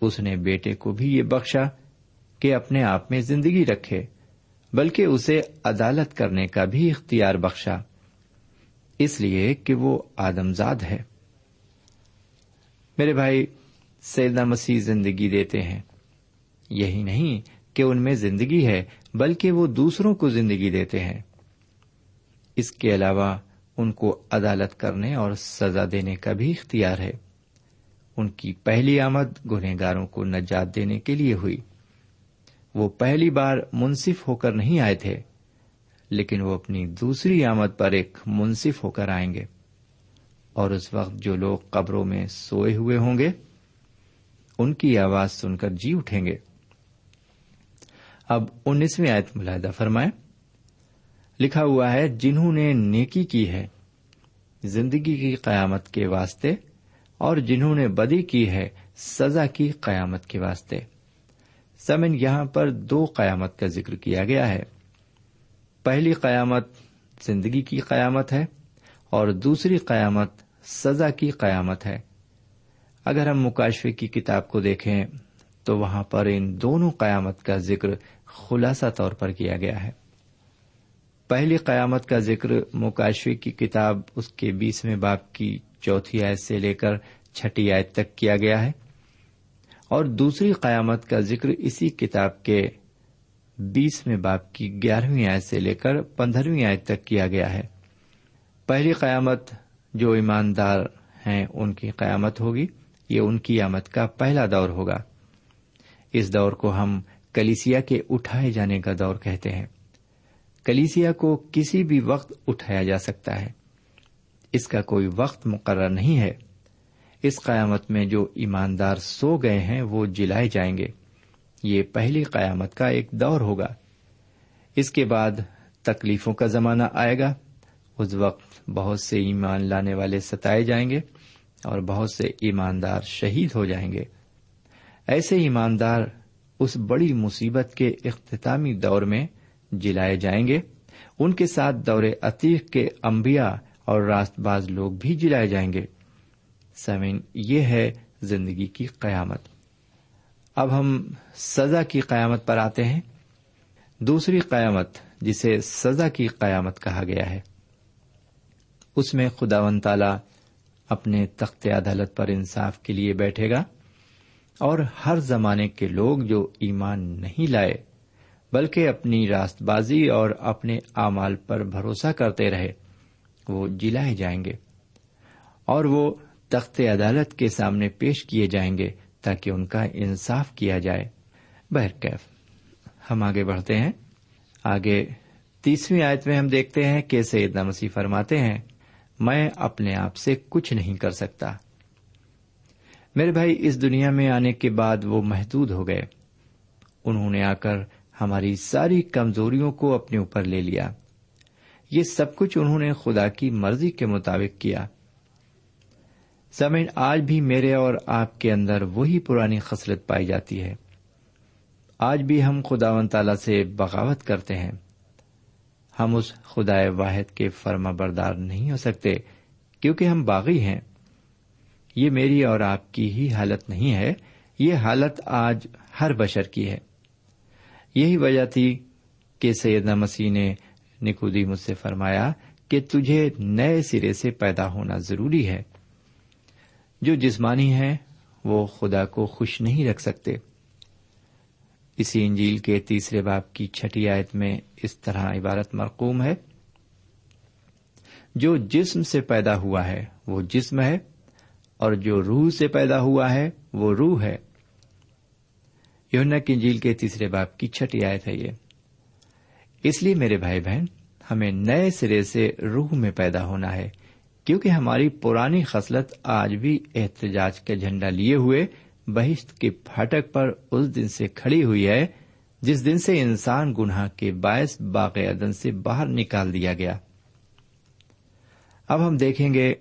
اس 0.00 0.20
نے 0.20 0.36
بیٹے 0.36 0.72
کو 0.72 0.92
بھی 0.92 1.16
یہ 1.16 1.22
بخشا 1.22 1.62
کہ 2.38 2.54
اپنے 2.54 2.82
آپ 2.82 3.10
میں 3.10 3.20
زندگی 3.20 3.66
رکھے، 3.66 4.02
بلکہ 4.72 5.02
اسے 5.02 5.40
عدالت 5.64 6.16
کرنے 6.16 6.46
کا 6.46 6.64
بھی 6.64 6.90
اختیار 6.90 7.34
بخشا۔ 7.34 7.76
اس 8.98 9.20
لیے 9.20 9.54
کہ 9.54 9.74
وہ 9.74 10.02
آدمزاد 10.16 10.76
ہے۔ 10.82 10.98
میرے 12.98 13.12
بھائی، 13.12 13.46
سیدنا 14.00 14.44
مسیح 14.44 14.80
زندگی 14.80 15.28
دیتے 15.28 15.62
ہیں۔ 15.62 15.80
یہی 16.70 17.02
نہیں 17.02 17.40
کہ 17.74 17.82
ان 17.82 18.02
میں 18.02 18.14
زندگی 18.14 18.66
ہے، 18.66 18.84
بلکہ 19.14 19.52
وہ 19.52 19.66
دوسروں 19.66 20.14
کو 20.14 20.28
زندگی 20.28 20.70
دیتے 20.70 21.00
ہیں۔ 21.00 21.20
اس 22.56 22.72
کے 22.72 22.94
علاوہ 22.94 23.38
ان 23.76 23.92
کو 23.92 24.22
عدالت 24.30 24.80
کرنے 24.80 25.14
اور 25.14 25.32
سزا 25.32 25.84
دینے 25.92 26.16
کا 26.16 26.32
بھی 26.32 26.50
اختیار 26.50 26.98
ہے۔ 26.98 27.10
ان 28.16 28.28
کی 28.28 28.52
پہلی 28.52 29.00
آمد 29.00 29.50
گنہگاروں 29.50 30.06
کو 30.06 30.24
نجات 30.24 30.74
دینے 30.74 31.00
کے 31.00 31.14
لیے 31.14 31.34
ہوئی۔ 31.34 31.56
وہ 32.74 32.88
پہلی 32.88 33.30
بار 33.30 33.56
منصف 33.72 34.28
ہو 34.28 34.36
کر 34.36 34.52
نہیں 34.52 34.80
آئے 34.80 34.94
تھے، 34.94 35.20
لیکن 36.10 36.40
وہ 36.40 36.54
اپنی 36.54 36.86
دوسری 36.86 37.44
آمد 37.44 37.78
پر 37.78 37.92
ایک 37.92 38.18
منصف 38.26 38.84
ہو 38.84 38.90
کر 38.90 39.08
آئیں 39.08 39.34
گے۔ 39.34 39.44
اور 40.52 40.70
اس 40.70 40.94
وقت 40.94 41.14
جو 41.14 41.36
لوگ 41.36 41.58
قبروں 41.70 42.04
میں 42.04 42.26
سوئے 42.26 42.76
ہوئے 42.76 42.96
ہوں 42.96 43.18
گے، 43.18 43.28
ان 44.58 44.74
کی 44.74 44.98
آواز 44.98 45.32
سن 45.32 45.56
کر 45.56 45.70
جی 45.70 45.94
اٹھیں 45.94 46.26
گے۔ 46.26 46.36
اب 48.28 48.44
انیسویں 48.66 49.10
آیت 49.10 49.36
ملاحدہ 49.36 49.70
فرمائے 49.76 50.25
لکھا 51.40 51.64
ہوا 51.64 51.92
ہے، 51.92 52.08
جنہوں 52.08 52.52
نے 52.52 52.72
نیکی 52.72 53.24
کی 53.24 53.48
ہے، 53.48 53.66
زندگی 54.64 55.16
کی 55.16 55.34
قیامت 55.34 55.88
کے 55.88 56.06
واسطے، 56.06 56.54
اور 57.18 57.36
جنہوں 57.36 57.74
نے 57.74 57.88
بدی 57.88 58.22
کی 58.22 58.48
ہے، 58.48 58.68
سزا 58.96 59.46
کی 59.46 59.70
قیامت 59.70 60.26
کے 60.26 60.38
واسطے۔ 60.38 60.78
سمن 61.78 62.14
یہاں 62.14 62.44
پر 62.44 62.70
دو 62.70 63.04
قیامت 63.04 63.58
کا 63.58 63.66
ذکر 63.66 63.94
کیا 63.94 64.24
گیا 64.24 64.48
ہے۔ 64.48 64.62
پہلی 65.82 66.12
قیامت 66.12 66.68
زندگی 67.22 67.62
کی 67.62 67.80
قیامت 67.80 68.32
ہے، 68.32 68.44
اور 69.10 69.28
دوسری 69.28 69.76
قیامت 69.76 70.30
سزا 70.64 71.10
کی 71.10 71.30
قیامت 71.30 71.86
ہے۔ 71.86 71.98
اگر 73.04 73.30
ہم 73.30 73.46
مکاشفے 73.46 73.92
کی 73.92 74.06
کتاب 74.06 74.48
کو 74.48 74.60
دیکھیں، 74.60 75.04
تو 75.64 75.78
وہاں 75.78 76.02
پر 76.02 76.26
ان 76.26 76.62
دونوں 76.62 76.90
قیامت 76.90 77.42
کا 77.42 77.56
ذکر 77.56 77.88
خلاصہ 78.26 78.86
طور 78.86 79.12
پر 79.12 79.32
کیا 79.32 79.56
گیا 79.56 79.82
ہے۔ 79.84 80.05
پہلی 81.28 81.56
قیامت 81.56 82.06
کا 82.06 82.18
ذکر 82.18 82.50
مکاشوی 82.74 83.34
کی 83.34 83.50
کتاب 83.50 84.00
اس 84.16 84.28
کے 84.28 84.52
بیسویں 84.52 84.96
باپ 84.96 85.32
کی 85.32 85.58
چوتھی 85.80 86.24
آیت 86.24 86.40
سے 86.40 86.58
لے 86.58 86.74
کر 86.74 86.96
چھٹی 87.32 87.72
آیت 87.72 87.92
تک 87.92 88.16
کیا 88.16 88.36
گیا 88.36 88.66
ہے۔ 88.66 88.72
اور 89.88 90.04
دوسری 90.04 90.52
قیامت 90.52 91.08
کا 91.08 91.20
ذکر 91.20 91.48
اسی 91.48 91.88
کتاب 91.88 92.42
کے 92.42 92.68
بیسویں 93.58 94.16
باپ 94.16 94.52
کی 94.52 94.82
گیارہویں 94.82 95.26
آیت 95.26 95.42
سے 95.42 95.60
لے 95.60 95.74
کر 95.74 96.02
پندرہویں 96.02 96.64
آیت 96.64 96.84
تک 96.84 97.04
کیا 97.04 97.26
گیا 97.26 97.52
ہے۔ 97.52 97.62
پہلی 98.66 98.92
قیامت 98.92 99.50
جو 99.94 100.12
ایماندار 100.12 100.80
ہیں 101.26 101.46
ان 101.54 101.74
کی 101.74 101.90
قیامت 101.90 102.40
ہوگی، 102.40 102.66
یہ 103.08 103.20
ان 103.20 103.38
کی 103.38 103.60
آمد 103.60 103.88
کا 103.88 104.06
پہلا 104.06 104.46
دور 104.46 104.68
ہوگا۔ 104.68 104.98
اس 106.12 106.34
دور 106.34 106.52
کو 106.52 106.72
ہم 106.72 107.00
کلیسیا 107.32 107.80
کے 107.80 108.00
اٹھائے 108.10 108.52
جانے 108.52 108.80
کا 108.80 108.92
دور 108.98 109.16
کہتے 109.16 109.50
ہیں۔ 109.50 109.66
کلیسیا 110.66 111.12
کو 111.12 111.42
کسی 111.52 111.84
بھی 111.84 112.00
وقت 112.00 112.32
اٹھایا 112.46 112.82
جا 112.82 112.98
سکتا 112.98 113.40
ہے۔ 113.40 113.52
اس 114.52 114.68
کا 114.68 114.82
کوئی 114.82 115.08
وقت 115.16 115.46
مقرر 115.46 115.90
نہیں 115.90 116.18
ہے۔ 116.18 116.32
اس 117.22 117.40
قیامت 117.42 117.90
میں 117.90 118.06
جو 118.06 118.28
ایماندار 118.34 118.96
سو 118.96 119.36
گئے 119.36 119.60
ہیں، 119.60 119.82
وہ 119.82 120.06
جلائے 120.06 120.48
جائیں 120.48 120.78
گے۔ 120.78 120.86
یہ 121.62 121.82
پہلی 121.82 122.22
قیامت 122.22 122.74
کا 122.74 122.86
ایک 122.86 123.08
دور 123.10 123.40
ہوگا۔ 123.40 123.66
اس 124.76 124.90
کے 124.90 125.04
بعد 125.04 125.30
تکلیفوں 125.82 126.34
کا 126.34 126.46
زمانہ 126.46 126.82
آئے 126.92 127.18
گا۔ 127.18 127.34
اس 127.98 128.14
وقت 128.14 128.70
بہت 128.70 129.00
سے 129.00 129.18
ایمان 129.18 129.68
لانے 129.68 129.94
والے 129.94 130.20
ستائے 130.20 130.62
جائیں 130.62 130.90
گے 130.90 130.98
اور 131.64 131.80
بہت 131.80 132.10
سے 132.10 132.26
ایماندار 132.26 133.00
شہید 133.00 133.50
ہو 133.54 133.64
جائیں 133.64 133.92
گے۔ 133.92 134.04
ایسے 135.06 135.36
ایماندار 135.36 136.02
اس 136.60 136.76
بڑی 136.76 137.12
مصیبت 137.12 137.74
کے 137.74 137.88
اختتامی 138.04 138.74
دور 138.74 139.02
میں 139.02 139.26
جلائے 139.72 140.16
جائیں 140.16 140.46
گے۔ 140.46 140.60
ان 141.18 141.32
کے 141.32 141.46
ساتھ 141.46 141.76
دور 141.76 142.02
عتیق 142.22 142.70
کے 142.70 142.88
انبیاء 143.02 143.50
اور 143.84 144.02
راست 144.02 144.40
باز 144.40 144.70
لوگ 144.70 144.92
بھی 144.92 145.14
جلائے 145.14 145.46
جائیں 145.46 145.72
گے۔ 145.72 145.86
سمین 146.74 147.20
یہ 147.34 147.60
ہے 147.60 147.92
زندگی 148.22 148.66
کی 148.66 148.86
قیامت۔ 148.86 149.42
اب 150.56 150.78
ہم 150.78 151.08
سزا 151.34 151.82
کی 151.82 152.00
قیامت 152.00 152.46
پر 152.46 152.58
آتے 152.58 152.84
ہیں۔ 152.84 153.00
دوسری 153.98 154.40
قیامت 154.40 154.98
جسے 155.20 155.60
سزا 155.60 156.08
کی 156.08 156.26
قیامت 156.26 156.82
کہا 156.82 157.02
گیا 157.04 157.30
ہے۔ 157.30 157.40
اس 158.96 159.14
میں 159.14 159.28
خدا 159.28 159.60
و 159.60 159.80
تعالی 159.80 160.16
اپنے 160.88 161.26
تخت 161.26 161.66
عدالت 161.66 162.16
پر 162.16 162.28
انصاف 162.28 162.78
کے 162.78 162.92
لیے 162.92 163.12
بیٹھے 163.12 163.50
گا 163.50 163.64
اور 164.60 164.78
ہر 165.06 165.16
زمانے 165.16 165.68
کے 165.68 165.88
لوگ 165.88 166.18
جو 166.18 166.48
ایمان 166.60 167.20
نہیں 167.20 167.50
لائے 167.50 167.74
بلکہ 168.52 168.88
اپنی 168.88 169.28
راست 169.28 169.62
بازی 169.62 170.06
اور 170.06 170.30
اپنے 170.38 170.78
اعمال 170.96 171.36
پر 171.36 171.64
بھروسہ 171.64 172.12
کرتے 172.12 172.50
رہے۔ 172.50 172.72
وہ 173.48 173.68
جلائے 173.68 174.14
جائیں 174.14 174.44
گے 174.44 174.52
اور 175.64 175.84
وہ 175.84 176.14
تخت 176.48 176.80
عدالت 176.80 177.34
کے 177.34 177.48
سامنے 177.48 177.88
پیش 177.88 178.24
کیے 178.24 178.46
جائیں 178.46 178.78
گے 178.78 178.90
تاکہ 179.22 179.50
ان 179.50 179.66
کا 179.66 179.86
انصاف 179.92 180.52
کیا 180.52 180.78
جائے۔ 180.78 181.08
بہرکیف 181.70 182.18
ہم 183.10 183.22
آگے 183.22 183.44
بڑھتے 183.44 183.76
ہیں۔ 183.76 183.92
آگے 184.64 185.06
تیسویں 185.60 186.02
آیت 186.02 186.26
میں 186.26 186.36
ہم 186.36 186.48
دیکھتے 186.48 186.84
ہیں 186.84 187.02
کہ 187.02 187.22
سیدنا 187.22 187.62
مسیح 187.62 187.88
فرماتے 187.94 188.38
ہیں، 188.38 188.58
میں 189.20 189.50
اپنے 189.56 189.94
آپ 189.94 190.16
سے 190.16 190.34
کچھ 190.48 190.72
نہیں 190.72 190.94
کر 190.94 191.10
سکتا۔ 191.10 191.52
میرے 193.14 193.32
بھائی، 193.32 193.56
اس 193.58 193.82
دنیا 193.82 194.10
میں 194.10 194.30
آنے 194.30 194.52
کے 194.52 194.70
بعد 194.70 194.96
وہ 195.04 195.22
محدود 195.22 195.70
ہو 195.70 195.88
گئے۔ 195.88 196.02
انہوں 197.04 197.30
نے 197.30 197.42
آ 197.44 197.54
کر 197.54 197.76
ہماری 198.20 198.56
ساری 198.56 199.02
کمزوریوں 199.02 199.72
کو 199.72 199.94
اپنے 199.94 200.18
اوپر 200.18 200.44
لے 200.44 200.60
لیا۔ 200.60 200.92
یہ 201.90 202.02
سب 202.02 202.36
کچھ 202.36 202.58
انہوں 202.58 202.78
نے 202.78 202.92
خدا 202.92 203.28
کی 203.28 203.50
مرضی 203.50 203.90
کے 203.90 204.06
مطابق 204.06 204.60
کیا۔ 204.60 204.86
سمین 206.52 206.86
آج 206.94 207.20
بھی 207.20 207.40
میرے 207.40 207.74
اور 207.74 207.94
آپ 208.06 208.40
کے 208.40 208.52
اندر 208.52 208.82
وہی 208.82 209.18
پرانی 209.18 209.58
خصلت 209.58 210.06
پائی 210.06 210.26
جاتی 210.26 210.62
ہے۔ 210.62 210.74
آج 211.98 212.22
بھی 212.22 212.44
ہم 212.44 212.60
خدا 212.68 212.92
و 212.92 213.06
تعالی 213.06 213.36
سے 213.36 213.64
بغاوت 213.64 214.22
کرتے 214.22 214.58
ہیں۔ 214.58 214.72
ہم 215.98 216.16
اس 216.16 216.34
خدا 216.34 216.90
واحد 216.96 217.30
کے 217.30 217.48
فرما 217.48 217.90
بردار 217.90 218.34
نہیں 218.34 218.70
ہو 218.70 218.76
سکتے 218.76 219.14
کیونکہ 219.80 220.04
ہم 220.04 220.24
باغی 220.24 220.60
ہیں۔ 220.60 220.80
یہ 221.96 222.10
میری 222.10 222.44
اور 222.44 222.60
آپ 222.60 222.92
کی 222.92 223.12
ہی 223.12 223.32
حالت 223.32 223.68
نہیں 223.68 223.94
ہے۔ 223.94 224.12
یہ 224.58 224.74
حالت 224.74 225.20
آج 225.24 225.66
ہر 226.00 226.12
بشر 226.12 226.42
کی 226.42 226.70
ہے۔ 226.70 226.78
یہی 227.96 228.16
وجہ 228.16 228.44
تھی 228.44 228.84
کہ 229.38 229.52
سیدنا 229.52 229.94
مسیح 229.94 230.30
نے 230.30 230.54
نکودی 231.02 231.44
مجھ 231.44 231.58
سے 231.58 231.74
فرمایا 231.74 232.32
کہ 232.68 232.80
تجھے 232.80 233.30
نئے 233.38 233.82
سرے 233.82 234.12
سے 234.12 234.30
پیدا 234.30 234.72
ہونا 234.72 234.96
ضروری 234.96 235.48
ہے۔ 235.48 235.62
جو 237.02 237.14
جسمانی 237.14 237.74
ہے 237.74 237.96
وہ 238.44 238.66
خدا 238.66 239.04
کو 239.04 239.26
خوش 239.26 239.60
نہیں 239.60 239.88
رکھ 239.88 240.02
سکتے۔ 240.02 240.36
اسی 241.96 242.26
انجیل 242.26 242.58
کے 242.58 242.80
تیسرے 242.80 243.22
باپ 243.22 243.52
کی 243.52 243.66
چھٹی 243.66 244.08
آیت 244.08 244.34
میں 244.34 244.60
اس 244.82 244.96
طرح 244.96 245.38
عبارت 245.38 245.74
مرقوم 245.74 246.22
ہے۔ 246.22 246.34
جو 248.34 248.56
جسم 248.56 249.02
سے 249.02 249.20
پیدا 249.20 249.56
ہوا 249.56 249.86
ہے، 249.86 250.04
وہ 250.26 250.42
جسم 250.42 250.80
ہے، 250.80 250.98
اور 251.76 251.92
جو 251.92 252.22
روح 252.22 252.50
سے 252.50 252.68
پیدا 252.68 253.00
ہوا 253.00 253.34
ہے، 253.34 253.50
وہ 253.72 253.94
روح 253.94 254.22
ہے۔ 254.22 254.36
یونا 256.16 256.38
کی 256.38 256.52
انجیل 256.52 256.78
کے 256.78 256.94
تیسرے 256.94 257.28
باپ 257.28 257.58
کی 257.58 257.66
چھٹی 257.66 258.04
آیت 258.04 258.28
ہے 258.28 258.34
یہ۔ 258.34 258.50
اس 259.82 260.02
لیے 260.02 260.14
میرے 260.14 260.36
بھائی 260.36 260.60
بہن، 260.60 260.84
ہمیں 261.30 261.50
نئے 261.50 261.90
سرے 261.90 262.22
سے 262.22 262.50
روح 262.62 262.88
میں 262.92 263.10
پیدا 263.10 263.46
ہونا 263.46 263.76
ہے، 263.76 263.88
کیونکہ 264.44 264.68
ہماری 264.68 265.08
پرانی 265.08 265.62
خصلت 265.62 266.14
آج 266.22 266.54
بھی 266.54 266.78
احتجاج 266.94 267.60
کا 267.60 267.74
جھنڈا 267.74 268.08
لیے 268.08 268.34
ہوئے 268.34 268.66
بہشت 269.06 269.58
کے 269.58 269.70
پھاٹک 269.70 270.32
پر 270.32 270.52
اس 270.70 270.96
دن 270.96 271.08
سے 271.08 271.28
کھڑی 271.28 271.64
ہوئی 271.64 271.88
ہے، 271.88 272.06
جس 272.60 272.84
دن 272.84 272.98
سے 272.98 273.20
انسان 273.20 273.74
گناہ 273.78 274.08
کے 274.16 274.32
باعث 274.32 274.80
باغ 274.80 275.18
عدن 275.18 275.52
سے 275.52 275.70
باہر 275.70 276.06
نکال 276.06 276.52
دیا 276.52 276.74
گیا۔ 276.74 276.98
اب 278.88 279.08
ہم 279.08 279.16
دیکھیں 279.16 279.54
گے 279.54 279.74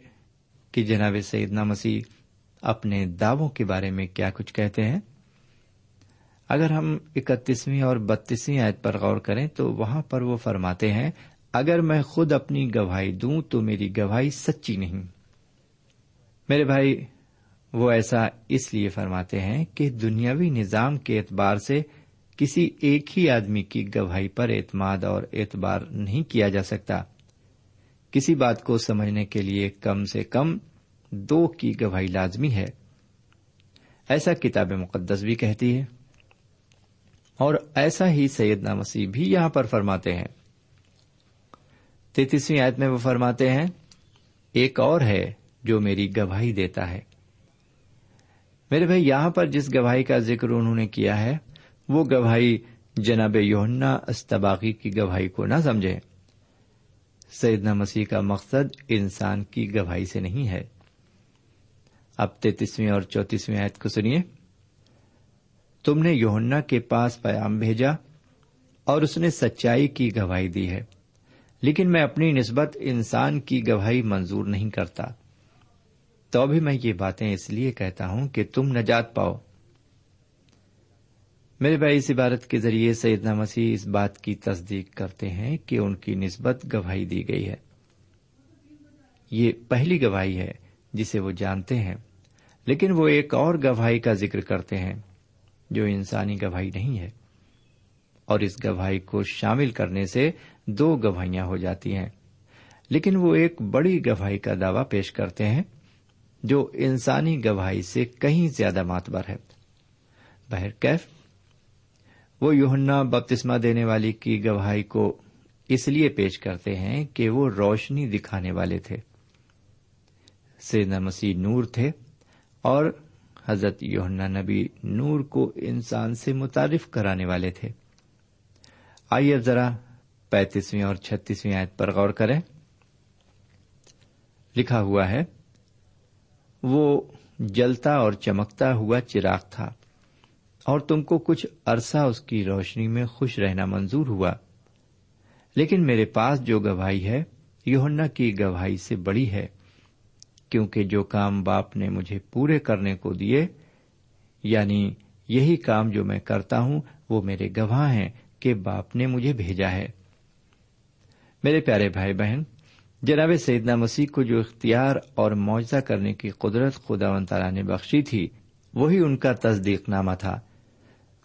کہ 0.72 0.84
جناب 0.84 1.16
سیدنا 1.24 1.64
مسیح 1.64 2.02
اپنے 2.62 3.06
دعووں 3.06 3.50
کے 3.50 3.66
بارے 3.66 3.92
میں 3.92 4.08
کیا 4.08 4.30
کچھ 4.30 4.54
کہتے 4.54 4.84
ہیں۔ 4.84 5.00
اگر 6.50 6.72
ہم 6.72 6.98
اکتیسویں 7.16 7.82
اور 7.82 7.98
بتیسویں 7.98 8.60
آیت 8.60 8.84
پر 8.84 8.98
غور 8.98 9.18
کریں 9.18 9.48
تو 9.48 9.74
وہاں 9.74 10.02
پر 10.02 10.22
وہ 10.22 10.38
فرماتے 10.38 10.94
ہیں، 10.94 11.12
اگر 11.54 11.82
میں 11.82 12.02
خود 12.02 12.32
اپنی 12.32 12.76
گواہی 12.76 13.12
دوں 13.12 13.42
تو 13.42 13.62
میری 13.62 13.98
گواہی 13.98 14.30
سچی 14.30 14.76
نہیں۔ 14.76 15.04
میرے 16.50 16.64
بھائی، 16.64 17.06
وہ 17.74 17.92
ایسا 17.92 18.28
اس 18.50 18.74
لیے 18.74 18.90
فرماتے 18.90 19.40
ہیں 19.40 19.66
کہ 19.76 19.90
دنیاوی 19.90 20.50
نظام 20.50 20.98
کے 20.98 21.20
اعتبار 21.20 21.56
سے 21.56 21.82
کسی 22.38 22.70
ایک 22.82 23.20
ہی 23.20 23.30
آدمی 23.30 23.64
کی 23.64 23.88
گواہی 23.96 24.28
پر 24.28 24.50
اعتماد 24.50 25.04
اور 25.04 25.24
اعتبار 25.34 25.82
نہیں 25.92 26.24
کیا 26.24 26.50
جا 26.50 26.64
سکتا۔ 26.64 27.04
کسی 28.12 28.36
بات 28.36 28.64
کو 28.64 28.78
سمجھنے 28.78 29.26
کے 29.26 29.42
لیے 29.42 29.70
کم 29.70 30.04
سے 30.04 30.24
کم 30.24 30.58
دو 31.12 31.48
کی 31.48 31.72
گواہی 31.82 32.08
لازمی 32.08 32.52
ہے۔ 32.52 32.66
ایسا 34.10 34.34
کتاب 34.34 34.72
مقدس 34.72 35.24
بھی 35.24 35.36
کہتی 35.36 35.78
ہے۔ 35.78 35.95
اور 37.38 37.56
ایسا 37.76 38.10
ہی 38.10 38.28
سیدنا 38.28 38.74
مسیح 38.74 39.08
بھی 39.08 39.32
یہاں 39.32 39.50
پر 39.50 39.66
فرماتے 39.66 40.16
ہیں۔ 40.16 40.28
تینتیسویں 42.14 42.60
آیت 42.60 42.80
میں 42.80 42.88
وہ 42.88 42.98
فرماتے 42.98 43.52
ہیں، 43.52 43.66
ایک 44.54 44.80
اور 44.80 45.02
ہے 45.02 45.34
جو 45.64 45.80
میری 45.80 46.18
گواہی 46.18 46.54
دیتا 46.54 46.90
ہے۔ 46.90 47.00
میرے 48.72 48.86
بھائی، 48.86 49.08
یہاں 49.08 49.30
پر 49.30 49.46
جس 49.46 49.76
گواہی 49.76 50.04
کا 50.04 50.18
ذکر 50.18 50.50
انہوں 50.50 50.76
نے 50.76 50.88
کیا 50.88 51.22
ہے، 51.22 51.38
وہ 51.90 52.06
گواہی 52.12 52.58
جناب 52.96 53.36
یوہنا 53.36 54.00
استباقی 54.08 54.74
کی 54.74 54.98
گواہی 54.98 55.30
کو 55.30 55.46
نہ 55.46 55.56
سمجھے 55.64 56.00
سیدنا 57.32 57.74
مسیح 57.74 58.06
کا 58.06 58.22
مقصد 58.22 58.82
انسان 58.88 59.44
کی 59.44 59.76
گواہی 59.76 60.06
سے 60.06 60.20
نہیں 60.20 60.48
ہے۔ 60.48 60.64
اب 62.18 62.40
تینتیسویں 62.40 62.90
اور 62.90 63.02
چوتیسویں 63.02 63.58
آیت 63.58 63.78
کو 63.78 63.90
سنیے۔ 63.90 64.35
تم 65.86 66.04
نے 66.04 66.14
یوہنا 66.14 66.62
کے 66.62 66.80
پاس 66.80 67.22
پیام 67.22 67.60
بھیجا 67.60 67.90
اور 68.84 69.02
اس 69.02 69.18
نے 69.18 69.30
سچائی 69.30 69.88
کی 69.88 70.16
گواہی 70.16 70.48
دی 70.48 70.70
ہے، 70.70 70.84
لیکن 71.62 71.92
میں 71.92 72.02
اپنی 72.02 72.32
نسبت 72.32 72.78
انسان 72.80 73.40
کی 73.40 73.68
گواہی 73.68 74.02
منظور 74.02 74.46
نہیں 74.46 74.70
کرتا۔ 74.70 75.04
تو 76.30 76.42
ابھی 76.42 76.60
میں 76.60 76.74
یہ 76.84 76.94
باتیں 76.94 77.34
اس 77.34 77.50
لیے 77.50 77.72
کہتا 77.72 78.08
ہوں 78.08 78.28
کہ 78.28 78.44
تم 78.54 78.78
نجات 78.78 79.16
پاؤ۔ 79.16 79.38
میرے 81.60 81.78
بھائی، 81.78 81.98
اس 81.98 82.12
عبارت 82.12 82.48
کے 82.48 82.58
ذریعے 82.58 82.94
سیدنا 82.94 83.34
مسیح 83.34 83.74
اس 83.74 83.88
بات 83.88 84.22
کی 84.22 84.36
تصدیق 84.36 84.94
کرتے 84.94 85.30
ہیں 85.30 85.58
کہ 85.58 85.78
ان 85.78 85.96
کی 85.96 86.16
نسبت 86.16 86.66
گواہی 86.74 87.06
دی 87.06 87.28
گئی 87.28 87.48
ہے۔ 87.48 87.56
یہ 89.32 89.52
پہلی 89.68 90.02
گواہی 90.02 90.38
ہے 90.38 90.52
جسے 90.94 91.20
وہ 91.20 91.32
جانتے 91.32 91.80
ہیں، 91.80 91.96
لیکن 92.66 92.92
وہ 92.92 93.08
ایک 93.08 93.34
اور 93.34 93.56
گواہی 93.64 94.00
کا 94.00 94.14
ذکر 94.14 94.40
کرتے 94.40 94.78
ہیں۔ 94.78 94.94
جو 95.70 95.84
انسانی 95.84 96.42
گواہی 96.42 96.70
نہیں 96.76 97.00
ہے۔ 97.00 97.10
اور 98.26 98.40
اس 98.40 98.66
گواہی 98.66 99.00
کو 99.00 99.24
شامل 99.24 99.72
کرنے 99.72 100.06
سے 100.06 100.32
دو 100.68 100.96
گواہیاں 100.96 101.46
ہو 101.46 101.58
جاتی 101.58 101.96
ہیں۔ 101.96 102.10
لیکن 102.90 103.16
وہ 103.16 103.36
ایک 103.36 103.62
بڑی 103.62 104.06
گواہی 104.06 104.38
کا 104.38 104.54
دعوی 104.62 104.84
پیش 104.90 105.12
کرتے 105.12 105.46
ہیں، 105.46 105.64
جو 106.44 106.72
انسانی 106.74 107.46
گواہی 107.46 107.82
سے 107.82 108.06
کہیں 108.06 108.48
زیادہ 108.48 108.84
ماتبر 108.84 109.22
ہے۔ 109.30 109.36
بہرکیف 110.52 111.08
وہ 112.42 112.56
یوہنا 112.56 113.02
بپتسما 113.02 113.58
دینے 113.64 113.86
والی 113.86 114.12
کی 114.12 114.46
گواہی 114.46 114.84
کو 114.84 115.22
اس 115.70 115.88
لیے 115.88 116.10
پیش 116.10 116.40
کرتے 116.40 116.76
ہیں 116.76 117.06
کہ 117.14 117.30
وہ 117.30 117.50
روشنی 117.50 118.08
دکھانے 118.08 118.52
والے 118.52 118.80
تھے۔ 118.80 118.98
سیدنا 120.60 121.00
مسیح 121.00 121.36
نور 121.38 121.64
تھے 121.64 121.92
اور 122.62 123.05
حضرت 123.48 123.84
یوہنا 123.84 124.28
نبی 124.28 124.68
نور 124.84 125.20
کو 125.20 125.52
انسان 125.56 126.16
سے 126.16 126.34
متعارف 126.34 126.90
کرانے 126.90 127.26
والے 127.26 127.52
تھے۔ 127.52 127.70
آئیے 129.10 129.36
اب 129.36 129.42
ذرا 129.42 129.72
پینتیسویں 130.30 130.84
اور 130.84 130.96
چھتیسویں 130.96 131.56
آیت 131.56 131.78
پر 131.78 131.92
غور 131.92 132.10
کریں۔ 132.10 132.42
لکھا 134.56 134.82
ہوا 134.82 135.10
ہے، 135.10 135.24
وہ 136.64 137.02
جلتا 137.40 137.96
اور 137.96 138.14
چمکتا 138.14 138.74
ہوا 138.74 139.02
چراغ 139.02 139.40
تھا 139.50 139.74
اور 140.66 140.80
تم 140.80 141.04
کو 141.04 141.18
کچھ 141.18 141.46
عرصہ 141.66 141.98
اس 141.98 142.22
کی 142.22 142.46
روشنی 142.46 142.88
میں 142.88 143.06
خوش 143.06 143.40
رہنا 143.40 143.66
منظور 143.66 144.08
ہوا۔ 144.08 144.34
لیکن 145.56 145.86
میرے 145.86 146.06
پاس 146.06 146.42
جو 146.42 146.60
گواہی 146.60 147.08
ہے 147.08 147.24
یوہنا 147.66 148.08
کی 148.08 148.40
گواہی 148.40 148.78
سے 148.78 148.96
بڑی 148.96 149.32
ہے۔ 149.32 149.48
کیونکہ 150.56 150.84
جو 150.84 151.04
کام 151.04 151.44
باپ 151.44 151.78
نے 151.78 151.90
مجھے 151.90 152.20
پورے 152.20 152.60
کرنے 152.60 152.96
کو 152.96 153.14
دیے 153.14 153.48
یعنی 154.44 154.94
یہی 155.28 155.56
کام 155.56 155.90
جو 155.90 156.06
میں 156.06 156.20
کرتا 156.20 156.60
ہوں، 156.60 156.82
وہ 157.10 157.22
میرے 157.22 157.50
گواہ 157.58 157.94
ہیں 157.94 158.10
کہ 158.40 158.54
باپ 158.54 158.96
نے 158.96 159.08
مجھے 159.08 159.34
بھیجا 159.34 159.72
ہے۔ 159.72 159.88
میرے 161.44 161.62
پیارے 161.62 161.90
بھائی 161.90 162.14
بہن، 162.14 162.44
جناب 163.02 163.30
سیدنا 163.36 163.76
مسیح 163.76 164.06
کو 164.12 164.24
جو 164.24 164.40
اختیار 164.40 164.96
اور 165.16 165.32
معاوضہ 165.32 165.76
کرنے 165.76 166.14
کی 166.14 166.30
قدرت 166.30 166.74
خدا 166.74 167.12
و 167.12 167.26
تعالیٰ 167.26 167.52
نے 167.52 167.64
بخشی 167.64 168.02
تھی، 168.02 168.28
وہی 168.74 169.00
ان 169.00 169.18
کا 169.18 169.34
تصدیق 169.34 169.90
نامہ 169.90 170.12
تھا۔ 170.20 170.40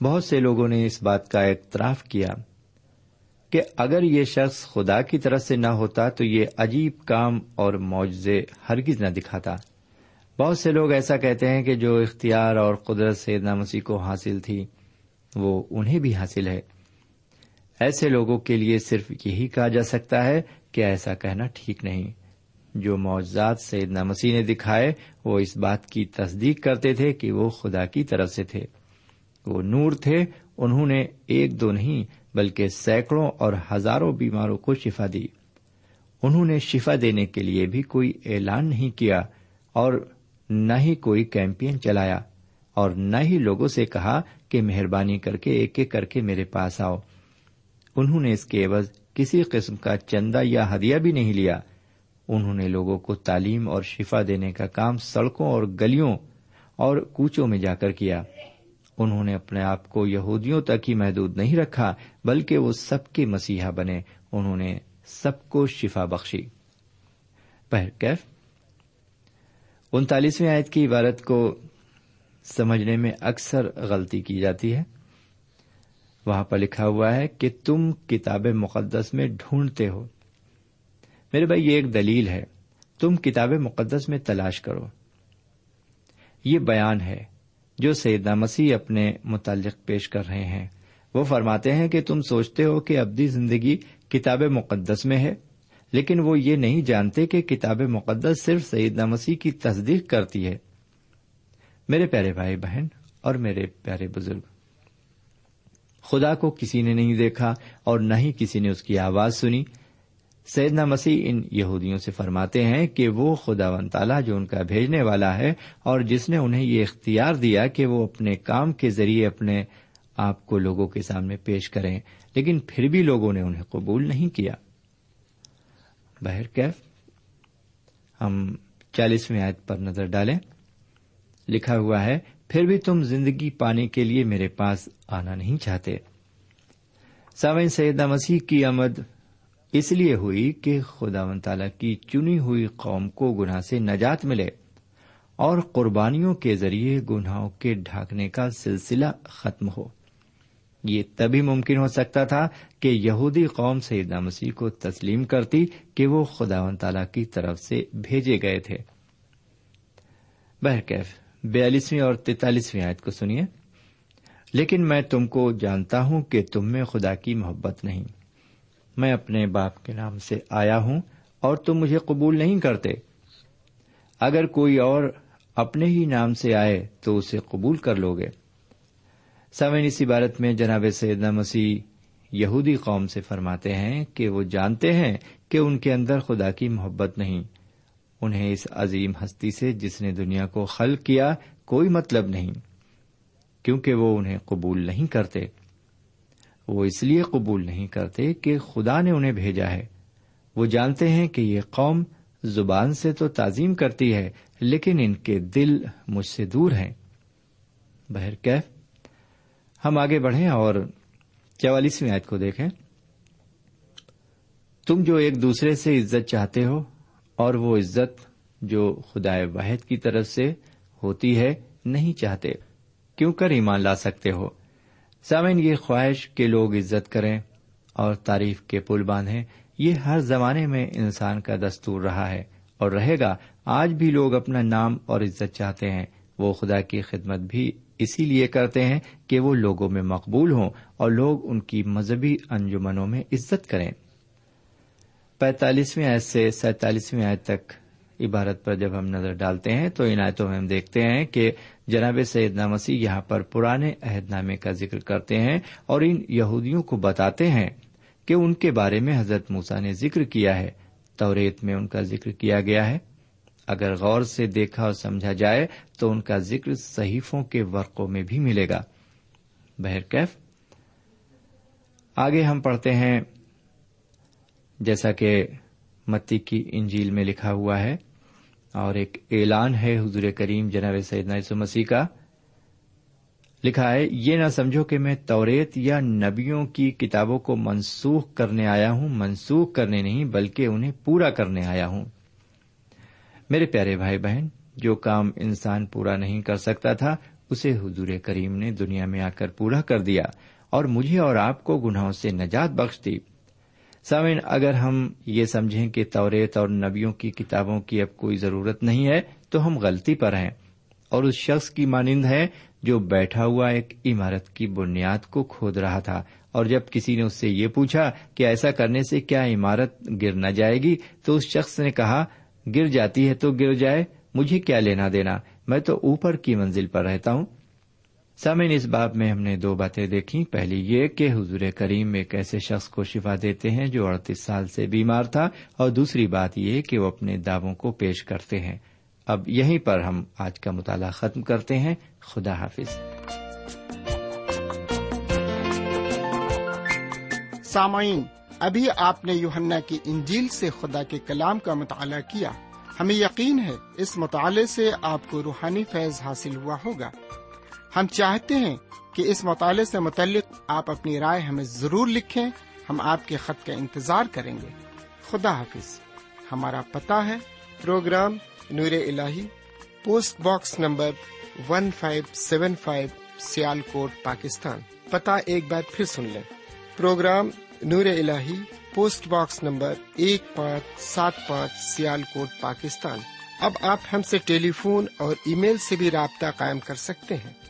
بہت 0.03 0.25
سے 0.25 0.41
لوگوں 0.41 0.69
نے 0.69 0.87
اس 0.87 1.03
بات 1.03 1.29
کا 1.29 1.41
اعتراف 1.41 2.03
کیا۔ 2.03 2.29
کہ 3.51 3.63
اگر 3.77 4.03
یہ 4.03 4.25
شخص 4.25 4.67
خدا 4.67 5.03
کی 5.03 5.19
طرف 5.19 5.43
سے 5.43 5.57
نہ 5.57 5.67
ہوتا 5.67 6.09
تو 6.09 6.25
یہ 6.25 6.47
عجیب 6.57 6.93
کام 7.05 7.41
اور 7.55 7.75
معجزے 7.75 8.43
ہرگز 8.69 9.03
نہ 9.03 9.09
دکھاتا۔ 9.09 9.57
بہت 10.39 10.59
سے 10.59 10.73
لوگ 10.73 10.93
ایسا 10.93 11.17
کہتے 11.17 11.49
ہیں 11.49 11.63
کہ 11.63 11.75
جو 11.75 11.99
اختیار 11.99 12.57
اور 12.57 12.75
قدرت 12.75 13.17
سیدنا 13.17 13.55
مسیح 13.55 13.81
کو 13.81 13.97
حاصل 13.97 14.41
تھی، 14.41 14.67
وہ 15.37 15.63
انہیں 15.71 15.99
بھی 15.99 16.15
حاصل 16.15 16.47
ہے۔ 16.47 16.61
ایسے 17.81 18.09
لوگوں 18.09 18.39
کے 18.39 18.57
لیے 18.57 18.79
صرف 18.79 19.13
یہی 19.25 19.49
کہا 19.49 19.69
جا 19.69 19.83
سکتا 19.83 20.25
ہے 20.25 20.43
کہ 20.73 20.85
ایسا 20.85 21.15
کہنا 21.15 21.45
ٹھیک 21.55 21.85
نہیں۔ 21.85 22.13
جو 22.75 22.97
معجزات 22.97 23.61
سیدنا 23.61 24.03
مسیح 24.03 24.33
نے 24.33 24.43
دکھائے، 24.43 24.93
وہ 25.25 25.39
اس 25.39 25.57
بات 25.57 25.87
کی 25.87 26.05
تصدیق 26.05 26.63
کرتے 26.63 26.95
تھے 26.95 27.13
کہ 27.13 27.33
وہ 27.33 27.49
خدا 27.49 27.87
کی 27.87 28.05
طرف 28.05 28.31
سے 28.31 28.45
تھے۔ 28.45 28.61
وہ 29.47 29.63
نور 29.63 29.93
تھے 29.93 30.25
انہوں 30.61 30.87
نے 30.87 31.07
ایک 31.27 31.61
دو 31.61 31.73
نہیں 31.73 32.05
بلکہ 32.35 32.69
سینکڑوں 32.69 33.31
اور 33.39 33.53
ہزاروں 33.73 34.13
بیماروں 34.13 34.59
کو 34.59 34.75
شفا 34.75 35.07
دی۔ 35.13 35.27
انہوں 36.23 36.45
نے 36.45 36.59
شفا 36.59 36.93
دینے 37.01 37.27
کے 37.27 37.43
لیے 37.43 37.67
بھی 37.67 37.83
کوئی 37.83 38.13
اعلان 38.25 38.67
نہیں 38.67 38.99
کیا 38.99 39.23
اور 39.73 40.09
نہ 40.51 40.73
ہی 40.81 40.95
کوئی 40.95 41.25
کیمپین 41.25 41.81
چلایا 41.81 42.21
اور 42.75 42.91
نہ 42.91 43.17
ہی 43.17 43.39
لوگوں 43.39 43.69
سے 43.69 43.85
کہا 43.85 44.21
کہ 44.49 44.63
مہربانی 44.63 45.19
کر 45.19 45.37
کے 45.37 45.51
ایک 45.51 45.79
ایک 45.79 45.91
کر 45.91 46.05
کے 46.05 46.21
میرے 46.21 46.45
پاس 46.45 46.81
آؤ۔ 46.81 46.97
انہوں 47.97 48.21
نے 48.21 48.33
اس 48.33 48.45
کے 48.45 48.65
عوض 48.65 48.91
کسی 49.15 49.43
قسم 49.43 49.77
کا 49.77 49.97
چندہ 49.97 50.41
یا 50.43 50.75
ہدیہ 50.75 50.97
بھی 50.97 51.13
نہیں 51.13 51.33
لیا۔ 51.33 51.61
انہوں 52.29 52.55
نے 52.55 52.69
لوگوں 52.69 52.99
کو 52.99 53.15
تعلیم 53.15 53.69
اور 53.69 53.83
شفا 53.83 54.23
دینے 54.29 54.53
کا 54.53 54.67
کام 54.67 54.97
سڑکوں 54.97 55.47
اور 55.47 55.63
گلیوں 55.63 56.17
اور 56.77 56.97
کوچوں 56.97 57.47
میں 57.47 57.59
جا 57.59 57.75
کر 57.75 57.91
کیا۔ 57.91 58.23
انہوں 59.03 59.25
نے 59.25 59.35
اپنے 59.35 59.63
آپ 59.63 59.89
کو 59.89 60.07
یہودیوں 60.07 60.61
تک 60.61 60.89
ہی 60.89 60.95
محدود 60.95 61.37
نہیں 61.37 61.57
رکھا، 61.57 61.95
بلکہ 62.25 62.59
وہ 62.59 62.73
سب 62.73 63.13
کے 63.13 63.27
مسیحا 63.27 63.71
بنے۔ 63.71 64.01
انہوں 64.33 64.57
نے 64.57 64.79
سب 65.05 65.49
کو 65.49 65.67
شفا 65.67 66.05
بخشی۔ 66.05 66.43
انتالیسویں 69.93 70.49
آیت 70.49 70.69
کی 70.69 70.87
عبارت 70.87 71.23
کو 71.23 71.59
سمجھنے 72.45 72.97
میں 72.97 73.13
اکثر 73.21 73.67
غلطی 73.77 74.23
کی 74.23 74.41
جاتی 74.41 74.75
ہے۔ 74.75 74.83
وہاں 76.27 76.45
پر 76.45 76.59
لکھا 76.59 76.87
ہوا 76.87 77.17
ہے 77.17 77.29
کہ 77.29 77.51
تم 77.65 77.93
کتاب 77.93 78.47
مقدس 78.47 79.15
میں 79.15 79.27
ڈھونڈتے 79.27 79.89
ہو۔ 79.89 80.07
میرے 81.33 81.47
بھائی، 81.47 81.67
یہ 81.67 81.71
ایک 81.71 81.95
دلیل 81.95 82.29
ہے۔ 82.29 82.45
تم 82.99 83.17
کتاب 83.17 83.51
مقدس 83.51 84.09
میں 84.09 84.19
تلاش 84.19 84.61
کرو۔ 84.61 84.87
یہ 86.45 86.59
بیان 86.59 87.01
ہے۔ 87.01 87.25
جو 87.81 87.93
سیدنا 87.93 88.35
مسیح 88.35 88.75
اپنے 88.75 89.13
متعلق 89.25 89.87
پیش 89.87 90.09
کر 90.09 90.27
رہے 90.27 90.45
ہیں۔ 90.45 90.67
وہ 91.15 91.25
فرماتے 91.25 91.73
ہیں 91.73 91.89
کہ 91.89 92.01
تم 92.01 92.21
سوچتے 92.21 92.65
ہو 92.65 92.81
کہ 92.81 92.99
ابدی 92.99 93.27
زندگی 93.27 93.77
کتاب 94.09 94.43
مقدس 94.43 95.05
میں 95.05 95.17
ہے، 95.17 95.35
لیکن 95.93 96.21
وہ 96.21 96.39
یہ 96.39 96.57
نہیں 96.57 96.83
جانتے 96.83 97.27
کہ 97.27 97.41
کتاب 97.43 97.81
مقدس 97.81 98.43
صرف 98.43 98.65
سیدنا 98.65 99.05
مسیح 99.05 99.37
کی 99.37 99.51
تصدیق 99.51 100.09
کرتی 100.11 100.47
ہے۔ 100.47 100.59
میرے 101.89 102.07
پیارے 102.07 102.33
بھائی 102.33 102.57
بہن 102.57 102.87
اور 103.21 103.35
میرے 103.35 103.67
پیارے 103.83 104.09
بزرگ، 104.09 104.41
خدا 106.05 106.35
کو 106.35 106.51
کسی 106.51 106.83
نے 106.83 106.95
نہیں 106.95 107.15
دیکھا 107.15 107.55
اور 107.85 108.01
نہ 108.01 108.15
ہی 108.15 108.33
کسی 108.39 108.61
نے 108.61 108.71
اس 108.71 108.83
کی 108.83 108.99
آواز 108.99 109.37
سنی۔ 109.37 109.65
سیدنا 110.55 110.85
مسیح 110.85 111.31
ان 111.31 111.43
یہودیوں 111.51 111.99
سے 111.99 112.11
فرماتے 112.11 112.65
ہیں 112.65 112.87
کہ 112.87 113.09
وہ 113.09 113.35
خدا 113.35 113.71
ون 113.71 113.89
تعالیٰ 113.89 114.23
جو 114.23 114.37
ان 114.37 114.47
کا 114.47 114.63
بھیجنے 114.63 115.03
والا 115.03 115.39
ہے 115.39 115.53
اور 115.83 116.01
جس 116.01 116.29
نے 116.29 116.37
انہیں 116.37 116.63
یہ 116.63 116.83
اختیار 116.83 117.35
دیا 117.35 117.67
کہ 117.67 117.87
وہ 117.87 118.05
اپنے 118.05 118.35
کام 118.35 118.73
کے 118.73 118.91
ذریعے 118.91 119.27
اپنے 119.27 119.65
آپ 120.17 120.47
کو 120.47 120.59
لوگوں 120.59 120.89
کے 120.89 121.03
سامنے 121.03 121.37
پیش 121.37 121.71
کریں، 121.71 122.01
لیکن 122.35 122.59
پھر 122.67 122.89
بھی 122.89 123.03
لوگوں 123.03 123.33
نے 123.33 123.41
انہیں 123.41 123.63
قبول 123.63 124.09
نہیں 124.09 124.29
کیا۔ 124.29 124.55
بہر 126.23 126.47
کیف، 126.47 126.75
ہم 128.21 128.55
چالیسویں 128.93 129.41
آیت 129.41 129.67
پر 129.67 129.77
نظر 129.77 130.07
ڈالیں۔ 130.07 130.39
لکھا 131.49 131.79
ہوا 131.79 132.05
ہے، 132.05 132.19
پھر 132.49 132.65
بھی 132.65 132.79
تم 132.79 133.03
زندگی 133.03 133.51
پانے 133.51 133.89
کے 133.89 134.05
لیے 134.05 134.25
میرے 134.25 134.49
پاس 134.49 134.89
آنا 135.09 135.35
نہیں 135.35 135.57
چاہتے۔ 135.57 135.97
سامعین 137.35 137.69
سیدہ 137.69 138.07
مسیح 138.07 138.39
کی 138.47 138.65
آمد 138.65 138.99
اس 139.73 139.93
لیے 139.93 140.15
ہوئی 140.15 140.53
کہ 140.53 140.83
خدا 140.83 141.25
و 141.25 141.39
تعالی 141.39 141.65
کی 141.79 141.95
چنی 141.95 142.39
ہوئی 142.39 142.67
قوم 142.67 143.09
کو 143.09 143.33
گناہ 143.33 143.61
سے 143.61 143.79
نجات 143.79 144.25
ملے 144.25 144.49
اور 145.37 145.59
قربانیوں 145.61 146.35
کے 146.35 146.57
ذریعے 146.57 147.01
گناہوں 147.11 147.51
کے 147.51 147.75
ڈھانکنے 147.75 148.29
کا 148.29 148.51
سلسلہ 148.51 149.07
ختم 149.25 149.69
ہو۔ 149.69 149.89
یہ 150.85 151.03
تبھی 151.17 151.41
ممکن 151.41 151.77
ہو 151.77 151.87
سکتا 151.87 152.25
تھا 152.25 152.49
کہ 152.81 152.89
یہودی 152.89 153.47
قوم 153.47 153.81
سیدہ 153.81 154.21
مسیح 154.21 154.53
کو 154.53 154.71
تسلیم 154.71 155.25
کرتی 155.25 155.67
کہ 155.95 156.07
وہ 156.07 156.25
خدا 156.25 156.63
و 156.63 156.77
تعالی 156.77 157.01
کی 157.13 157.25
طرف 157.25 157.61
سے 157.61 157.85
بھیجے 157.95 158.39
گئے 158.43 158.59
تھے۔ 158.59 158.79
بہرکیف، 160.63 161.07
بیالیسویں 161.45 162.01
اور 162.01 162.15
تینتالیسویں 162.15 162.83
آیت 162.83 163.01
کو 163.01 163.11
سنیے۔ 163.11 163.43
لیکن 164.53 164.89
میں 164.89 165.03
تم 165.03 165.27
کو 165.27 165.53
جانتا 165.53 166.03
ہوں 166.03 166.23
کہ 166.23 166.43
تم 166.53 166.73
میں 166.73 166.85
خدا 166.85 167.15
کی 167.15 167.35
محبت 167.35 167.85
نہیں۔ 167.85 168.05
میں 169.01 169.13
اپنے 169.13 169.47
باپ 169.47 169.85
کے 169.85 169.93
نام 169.93 170.19
سے 170.19 170.39
آیا 170.51 170.79
ہوں 170.79 171.01
اور 171.41 171.57
تم 171.57 171.75
مجھے 171.75 171.99
قبول 171.99 172.39
نہیں 172.39 172.59
کرتے۔ 172.59 172.91
اگر 174.21 174.47
کوئی 174.47 174.79
اور 174.79 175.05
اپنے 175.57 175.87
ہی 175.87 176.05
نام 176.05 176.35
سے 176.35 176.55
آئے 176.55 176.87
تو 177.01 177.17
اسے 177.17 177.39
قبول 177.39 177.77
کر 177.77 177.97
لو 177.97 178.15
گے 178.15 178.29
سمین 179.53 179.85
اس 179.85 180.03
عبارت 180.03 180.41
میں 180.41 180.53
جناب 180.53 180.85
سیدنا 180.93 181.31
مسیح 181.31 181.79
یہودی 182.33 182.77
قوم 182.77 183.07
سے 183.07 183.21
فرماتے 183.21 183.75
ہیں 183.75 184.05
کہ 184.15 184.29
وہ 184.29 184.43
جانتے 184.43 184.93
ہیں 184.93 185.17
کہ 185.49 185.59
ان 185.59 185.79
کے 185.79 185.93
اندر 185.93 186.19
خدا 186.19 186.51
کی 186.51 186.69
محبت 186.69 187.19
نہیں۔ 187.19 187.43
انہیں 188.21 188.53
اس 188.53 188.67
عظیم 188.71 189.13
ہستی 189.25 189.51
سے 189.51 189.73
جس 189.73 190.01
نے 190.01 190.13
دنیا 190.13 190.47
کو 190.47 190.65
خل 190.65 190.97
کیا 190.97 191.35
کوئی 191.65 191.89
مطلب 191.89 192.27
نہیں، 192.27 192.51
کیونکہ 193.63 193.95
وہ 193.95 194.19
انہیں 194.19 194.39
قبول 194.45 194.87
نہیں 194.87 195.07
کرتے۔ 195.07 195.41
وہ 196.73 196.85
اس 196.85 197.03
لیے 197.03 197.23
قبول 197.23 197.67
نہیں 197.67 197.87
کرتے 197.87 198.35
کہ 198.35 198.59
خدا 198.59 199.01
نے 199.01 199.11
انہیں 199.11 199.33
بھیجا 199.33 199.71
ہے۔ 199.71 199.87
وہ 200.57 200.67
جانتے 200.67 201.09
ہیں 201.09 201.29
کہ 201.29 201.41
یہ 201.41 201.61
قوم 201.71 202.05
زبان 202.43 202.95
سے 202.95 203.13
تو 203.13 203.29
تعظیم 203.29 203.75
کرتی 203.75 204.15
ہے، 204.15 204.31
لیکن 204.61 204.97
ان 205.01 205.15
کے 205.15 205.39
دل 205.39 205.85
مجھ 206.09 206.27
سے 206.27 206.45
دور 206.45 206.73
ہیں۔ 206.73 206.93
بہرکیف 208.09 208.63
ہم 209.85 209.99
آگے 209.99 210.19
بڑھیں 210.19 210.49
اور 210.49 210.75
چوالیسویں 211.59 212.11
آیت 212.11 212.27
کو 212.27 212.37
دیکھیں۔ 212.37 212.69
تم 214.87 215.03
جو 215.03 215.17
ایک 215.17 215.43
دوسرے 215.43 215.75
سے 215.75 216.01
عزت 216.01 216.29
چاہتے 216.29 216.65
ہو 216.65 216.79
اور 217.37 217.55
وہ 217.55 217.77
عزت 217.77 218.27
جو 218.63 219.01
خدا 219.13 219.33
واحد 219.53 219.85
کی 219.85 219.97
طرف 219.97 220.27
سے 220.27 220.55
ہوتی 221.03 221.39
ہے، 221.39 221.55
نہیں 221.85 222.13
چاہتے۔ 222.13 222.49
کیوں 223.17 223.33
کر 223.33 223.51
ایمان 223.51 223.81
لا 223.81 223.95
سکتے 223.95 224.31
ہو؟ 224.33 224.60
سامن 225.23 225.61
یہ 225.61 225.75
خواہش 225.75 226.31
کہ 226.35 226.47
لوگ 226.47 226.75
عزت 226.75 227.13
کریں 227.13 227.41
اور 227.93 228.15
تعریف 228.15 228.63
کے 228.63 228.81
پل 228.81 229.03
باندھیں۔ 229.03 229.45
یہ 229.79 229.93
ہر 229.93 230.21
زمانے 230.21 230.67
میں 230.67 230.87
انسان 230.95 231.41
کا 231.41 231.57
دستور 231.57 232.01
رہا 232.01 232.31
ہے 232.31 232.43
اور 232.79 232.93
رہے 232.93 233.19
گا۔ 233.21 233.37
آج 233.65 233.93
بھی 233.93 234.11
لوگ 234.11 234.35
اپنا 234.35 234.63
نام 234.63 234.99
اور 235.07 235.21
عزت 235.21 235.55
چاہتے 235.55 235.91
ہیں۔ 235.91 236.07
وہ 236.39 236.53
خدا 236.53 236.81
کی 236.81 237.01
خدمت 237.01 237.41
بھی 237.41 237.73
اسی 237.99 238.25
لیے 238.25 238.47
کرتے 238.47 238.85
ہیں 238.85 239.01
کہ 239.27 239.41
وہ 239.41 239.55
لوگوں 239.55 239.89
میں 239.89 240.03
مقبول 240.03 240.53
ہوں 240.53 240.71
اور 240.97 241.11
لوگ 241.11 241.51
ان 241.51 241.61
کی 241.61 241.83
مذہبی 241.83 242.37
انجمنوں 242.51 243.07
میں 243.07 243.21
عزت 243.33 243.67
کریں۔ 243.67 243.91
پینتالیسویں 245.39 246.07
آیت 246.07 246.23
سے 246.23 246.51
سینتالیسویں 246.51 247.25
آیت 247.25 247.45
تک 247.45 247.73
عبارت 248.21 248.65
پر 248.65 248.75
جب 248.75 248.99
ہم 248.99 249.07
نظر 249.07 249.33
ڈالتے 249.33 249.73
ہیں 249.73 249.89
تو 249.89 250.05
ان 250.05 250.21
آیتوں 250.21 250.49
میں 250.49 250.59
ہم 250.59 250.67
دیکھتے 250.67 251.01
ہیں 251.03 251.25
کہ 251.25 251.53
جناب 251.87 252.19
سیدنا 252.27 252.67
مسیح 252.67 252.99
یہاں 252.99 253.21
پر 253.21 253.43
پرانے 253.43 253.93
عہد 254.03 254.31
نامے 254.31 254.57
کا 254.57 254.71
ذکر 254.71 254.99
کرتے 254.99 255.39
ہیں 255.39 255.59
اور 255.87 256.01
ان 256.01 256.23
یہودیوں 256.29 256.83
کو 256.83 256.97
بتاتے 256.97 257.51
ہیں 257.51 257.71
کہ 258.27 258.35
ان 258.35 258.55
کے 258.55 258.71
بارے 258.71 259.01
میں 259.01 259.21
حضرت 259.21 259.51
موسا 259.51 259.81
نے 259.81 259.93
ذکر 259.93 260.25
کیا 260.25 260.59
ہے 260.59 260.71
توریت 261.17 261.65
میں 261.65 261.75
ان 261.75 261.87
کا 261.87 262.03
ذکر 262.03 262.31
کیا 262.31 262.61
گیا 262.61 262.91
ہے۔ 262.91 262.99
اگر 263.67 263.95
غور 263.95 264.23
سے 264.23 264.47
دیکھا 264.47 264.83
اور 264.83 264.93
سمجھا 264.93 265.33
جائے 265.33 265.67
تو 265.99 266.11
ان 266.11 266.21
کا 266.21 266.39
ذکر 266.39 266.75
صحیفوں 266.75 267.45
کے 267.45 267.63
ورقوں 267.63 268.09
میں 268.09 268.23
بھی 268.23 268.39
ملے 268.39 268.69
گا۔ 268.69 268.83
بہرکیف 269.79 270.37
آگے 272.17 272.43
ہم 272.43 272.61
پڑھتے 272.61 272.95
ہیں، 272.95 273.21
جیسا 274.81 275.13
کہ 275.13 275.47
متی 276.07 276.39
کی 276.39 276.71
انجیل 276.73 277.11
میں 277.11 277.25
لکھا 277.25 277.53
ہوا 277.53 277.81
ہے 277.81 277.97
اور 278.75 278.95
ایک 278.95 279.19
اعلان 279.31 279.75
ہے 279.75 279.99
حضور 279.99 280.23
کریم 280.37 280.69
جناب 280.69 280.95
سیدنا 281.01 281.37
یسوع 281.37 281.57
مسیح 281.57 281.85
کا۔ 281.85 282.07
لکھا 283.65 283.93
ہے، 283.93 284.07
یہ 284.11 284.37
نہ 284.37 284.49
سمجھو 284.49 284.85
کہ 284.85 284.99
میں 284.99 285.15
توریت 285.27 285.79
یا 285.79 286.01
نبیوں 286.01 286.67
کی 286.67 286.91
کتابوں 286.91 287.39
کو 287.39 287.57
منسوخ 287.57 288.35
کرنے 288.35 288.67
آیا 288.67 288.93
ہوں، 288.93 289.09
منسوخ 289.09 289.73
کرنے 289.73 290.03
نہیں، 290.03 290.25
بلکہ 290.25 290.67
انہیں 290.67 290.93
پورا 291.05 291.31
کرنے 291.31 291.67
آیا 291.67 291.87
ہوں۔ 291.87 292.05
میرے 293.51 293.67
پیارے 293.67 293.97
بھائی 293.97 294.19
بہن، 294.19 294.49
جو 294.77 294.95
کام 294.95 295.31
انسان 295.37 295.87
پورا 295.87 296.17
نہیں 296.17 296.43
کر 296.43 296.57
سکتا 296.57 296.93
تھا، 296.93 297.17
اسے 297.51 297.73
حضور 297.73 298.09
کریم 298.23 298.57
نے 298.57 298.71
دنیا 298.71 299.07
میں 299.07 299.21
آ 299.21 299.29
کر 299.29 299.49
پورا 299.49 299.81
کر 299.81 299.99
دیا 299.99 300.23
اور 300.71 300.85
مجھے 300.85 301.19
اور 301.19 301.37
آپ 301.37 301.65
کو 301.65 301.79
گناہوں 301.79 302.13
سے 302.13 302.29
نجات 302.31 302.71
بخش 302.71 303.05
دی۔ 303.05 303.19
سامن 304.05 304.39
اگر 304.45 304.73
ہم 304.73 305.13
یہ 305.27 305.45
سمجھیں 305.45 305.89
کہ 305.89 306.05
توریت 306.13 306.57
اور 306.57 306.69
نبیوں 306.69 307.13
کی 307.13 307.31
کتابوں 307.31 307.81
کی 307.81 308.03
اب 308.03 308.17
کوئی 308.17 308.37
ضرورت 308.37 308.83
نہیں 308.83 309.07
ہے، 309.07 309.21
تو 309.51 309.67
ہم 309.67 309.79
غلطی 309.79 310.15
پر 310.15 310.33
ہیں۔ 310.33 310.51
اور 311.09 311.25
اس 311.25 311.35
شخص 311.35 311.71
کی 311.71 311.87
مانند 311.87 312.25
ہے 312.25 312.47
جو 312.83 312.99
بیٹھا 312.99 313.45
ہوا 313.45 313.69
ایک 313.69 313.95
عمارت 314.07 314.49
کی 314.49 314.67
بنیاد 314.67 315.19
کو 315.31 315.45
کھود 315.45 315.77
رہا 315.77 315.99
تھا۔ 315.99 316.23
اور 316.53 316.65
جب 316.65 316.81
کسی 316.91 317.17
نے 317.17 317.23
اس 317.23 317.33
سے 317.33 317.49
یہ 317.49 317.67
پوچھا 317.67 318.11
کہ 318.35 318.47
ایسا 318.47 318.71
کرنے 318.71 319.03
سے 319.03 319.21
کیا 319.21 319.45
عمارت 319.45 320.09
گر 320.23 320.33
نہ 320.33 320.47
جائے 320.47 320.83
گی، 320.83 320.97
تو 321.25 321.37
اس 321.37 321.47
شخص 321.47 321.81
نے 321.81 321.91
کہا، 321.91 322.25
گر 322.75 322.87
جاتی 322.87 323.29
ہے 323.29 323.35
تو 323.35 323.53
گر 323.53 323.75
جائے، 323.75 324.05
مجھے 324.35 324.59
کیا 324.59 324.81
لینا 324.81 325.09
دینا؟ 325.13 325.39
میں 325.69 325.79
تو 325.79 325.97
اوپر 325.97 326.37
کی 326.37 326.55
منزل 326.55 326.87
پر 326.87 327.05
رہتا 327.05 327.33
ہوں۔ 327.33 327.47
سامعین، 328.43 328.73
اس 328.73 328.87
باب 328.87 329.17
میں 329.17 329.31
ہم 329.31 329.41
نے 329.41 329.57
دو 329.57 329.75
باتیں 329.75 330.07
دیکھی 330.07 330.45
پہلی 330.45 330.95
یہ 330.95 331.07
کہ 331.07 331.33
حضور 331.33 331.61
کریم 331.77 332.15
ایک 332.15 332.35
ایسے 332.35 332.59
شخص 332.59 332.89
کو 332.89 333.05
شفا 333.05 333.35
دیتے 333.43 333.71
ہیں 333.71 333.87
جو 333.87 334.07
اڑتیس 334.07 334.43
سال 334.43 334.67
سے 334.67 334.87
بیمار 334.87 335.23
تھا، 335.23 335.49
اور 335.77 335.91
دوسری 335.91 336.27
بات 336.27 336.59
یہ 336.59 336.83
کہ 336.83 336.99
وہ 336.99 337.07
اپنے 337.07 337.37
دعووں 337.37 337.75
کو 337.75 337.93
پیش 337.93 338.25
کرتے 338.25 338.61
ہیں۔ 338.61 338.79
اب 339.27 339.49
یہیں 339.49 339.79
پر 339.79 340.01
ہم 340.01 340.25
آج 340.39 340.61
کا 340.61 340.71
مطالعہ 340.71 341.11
ختم 341.11 341.43
کرتے 341.43 341.79
ہیں۔ 341.79 341.95
خدا 342.21 342.53
حافظ۔ 342.53 343.01
سامعین، 347.65 348.23
ابھی 348.61 348.87
آپ 348.97 349.25
نے 349.25 349.35
یوہنا 349.35 349.81
کی 349.81 349.99
انجیل 350.05 350.49
سے 350.49 350.69
خدا 350.81 351.03
کے 351.03 351.19
کلام 351.27 351.59
کا 351.59 351.75
مطالعہ 351.75 352.21
کیا۔ 352.21 352.51
ہمیں 353.01 353.15
یقین 353.15 353.59
ہے 353.59 353.75
اس 353.97 354.19
مطالعے 354.19 354.67
سے 354.67 354.91
آپ 355.03 355.21
کو 355.31 355.43
روحانی 355.43 355.85
فیض 355.93 356.23
حاصل 356.23 356.57
ہوا 356.57 356.77
ہوگا۔ 356.85 357.11
ہم 357.97 358.07
چاہتے 358.07 358.55
ہیں 358.55 358.77
کہ 359.15 359.23
اس 359.23 359.45
مطالعے 359.45 359.85
سے 359.85 359.99
متعلق 359.99 360.61
آپ 360.69 360.91
اپنی 360.91 361.21
رائے 361.21 361.41
ہمیں 361.41 361.65
ضرور 361.65 362.07
لکھیں، 362.07 362.47
ہم 362.91 363.01
آپ 363.01 363.29
کے 363.29 363.37
خط 363.37 363.67
کا 363.67 363.73
انتظار 363.73 364.25
کریں 364.33 364.59
گے۔ 364.63 364.69
خدا 365.31 365.59
حافظ۔ 365.59 366.01
ہمارا 366.53 366.81
پتہ 366.93 367.13
ہے، 367.13 367.37
پروگرام 367.83 368.37
نور 368.71 368.93
ال 368.93 369.21
post 370.05 370.41
box 370.41 370.79
number 370.79 371.11
one 371.69 371.91
five 371.99 372.23
seven 372.33 372.75
five 372.83 373.09
Sialkot 373.93 374.11
Pakistan. 374.23 374.81
پتہ 375.11 375.31
ایک 375.47 375.65
بار 375.69 375.83
پھر 375.93 376.05
سن 376.05 376.25
لیں۔ 376.25 376.43
پروگرام 376.97 377.51
نور 377.83 378.05
ال 378.07 378.31
پوسٹ 378.95 379.29
باکس 379.29 379.63
نمبر 379.63 379.95
ایک 380.17 380.57
پانچ 380.57 381.01
سات 381.01 381.33
پانچ 381.49 381.73
سیال 381.73 382.23
کوٹ 382.35 382.49
پاکستان۔ 382.61 383.19
اب 383.61 383.73
آپ 383.81 383.99
ہم 384.13 384.23
سے 384.23 384.39
ٹیلی 384.39 384.71
فون 384.71 385.07
اور 385.19 385.37
ای 385.47 385.55
میل 385.55 385.79
سے 385.79 385.97
بھی 385.97 386.11
رابطہ 386.11 386.47
قائم 386.57 386.79
کر 386.81 386.95
سکتے 386.95 387.37
ہیں۔ 387.37 387.70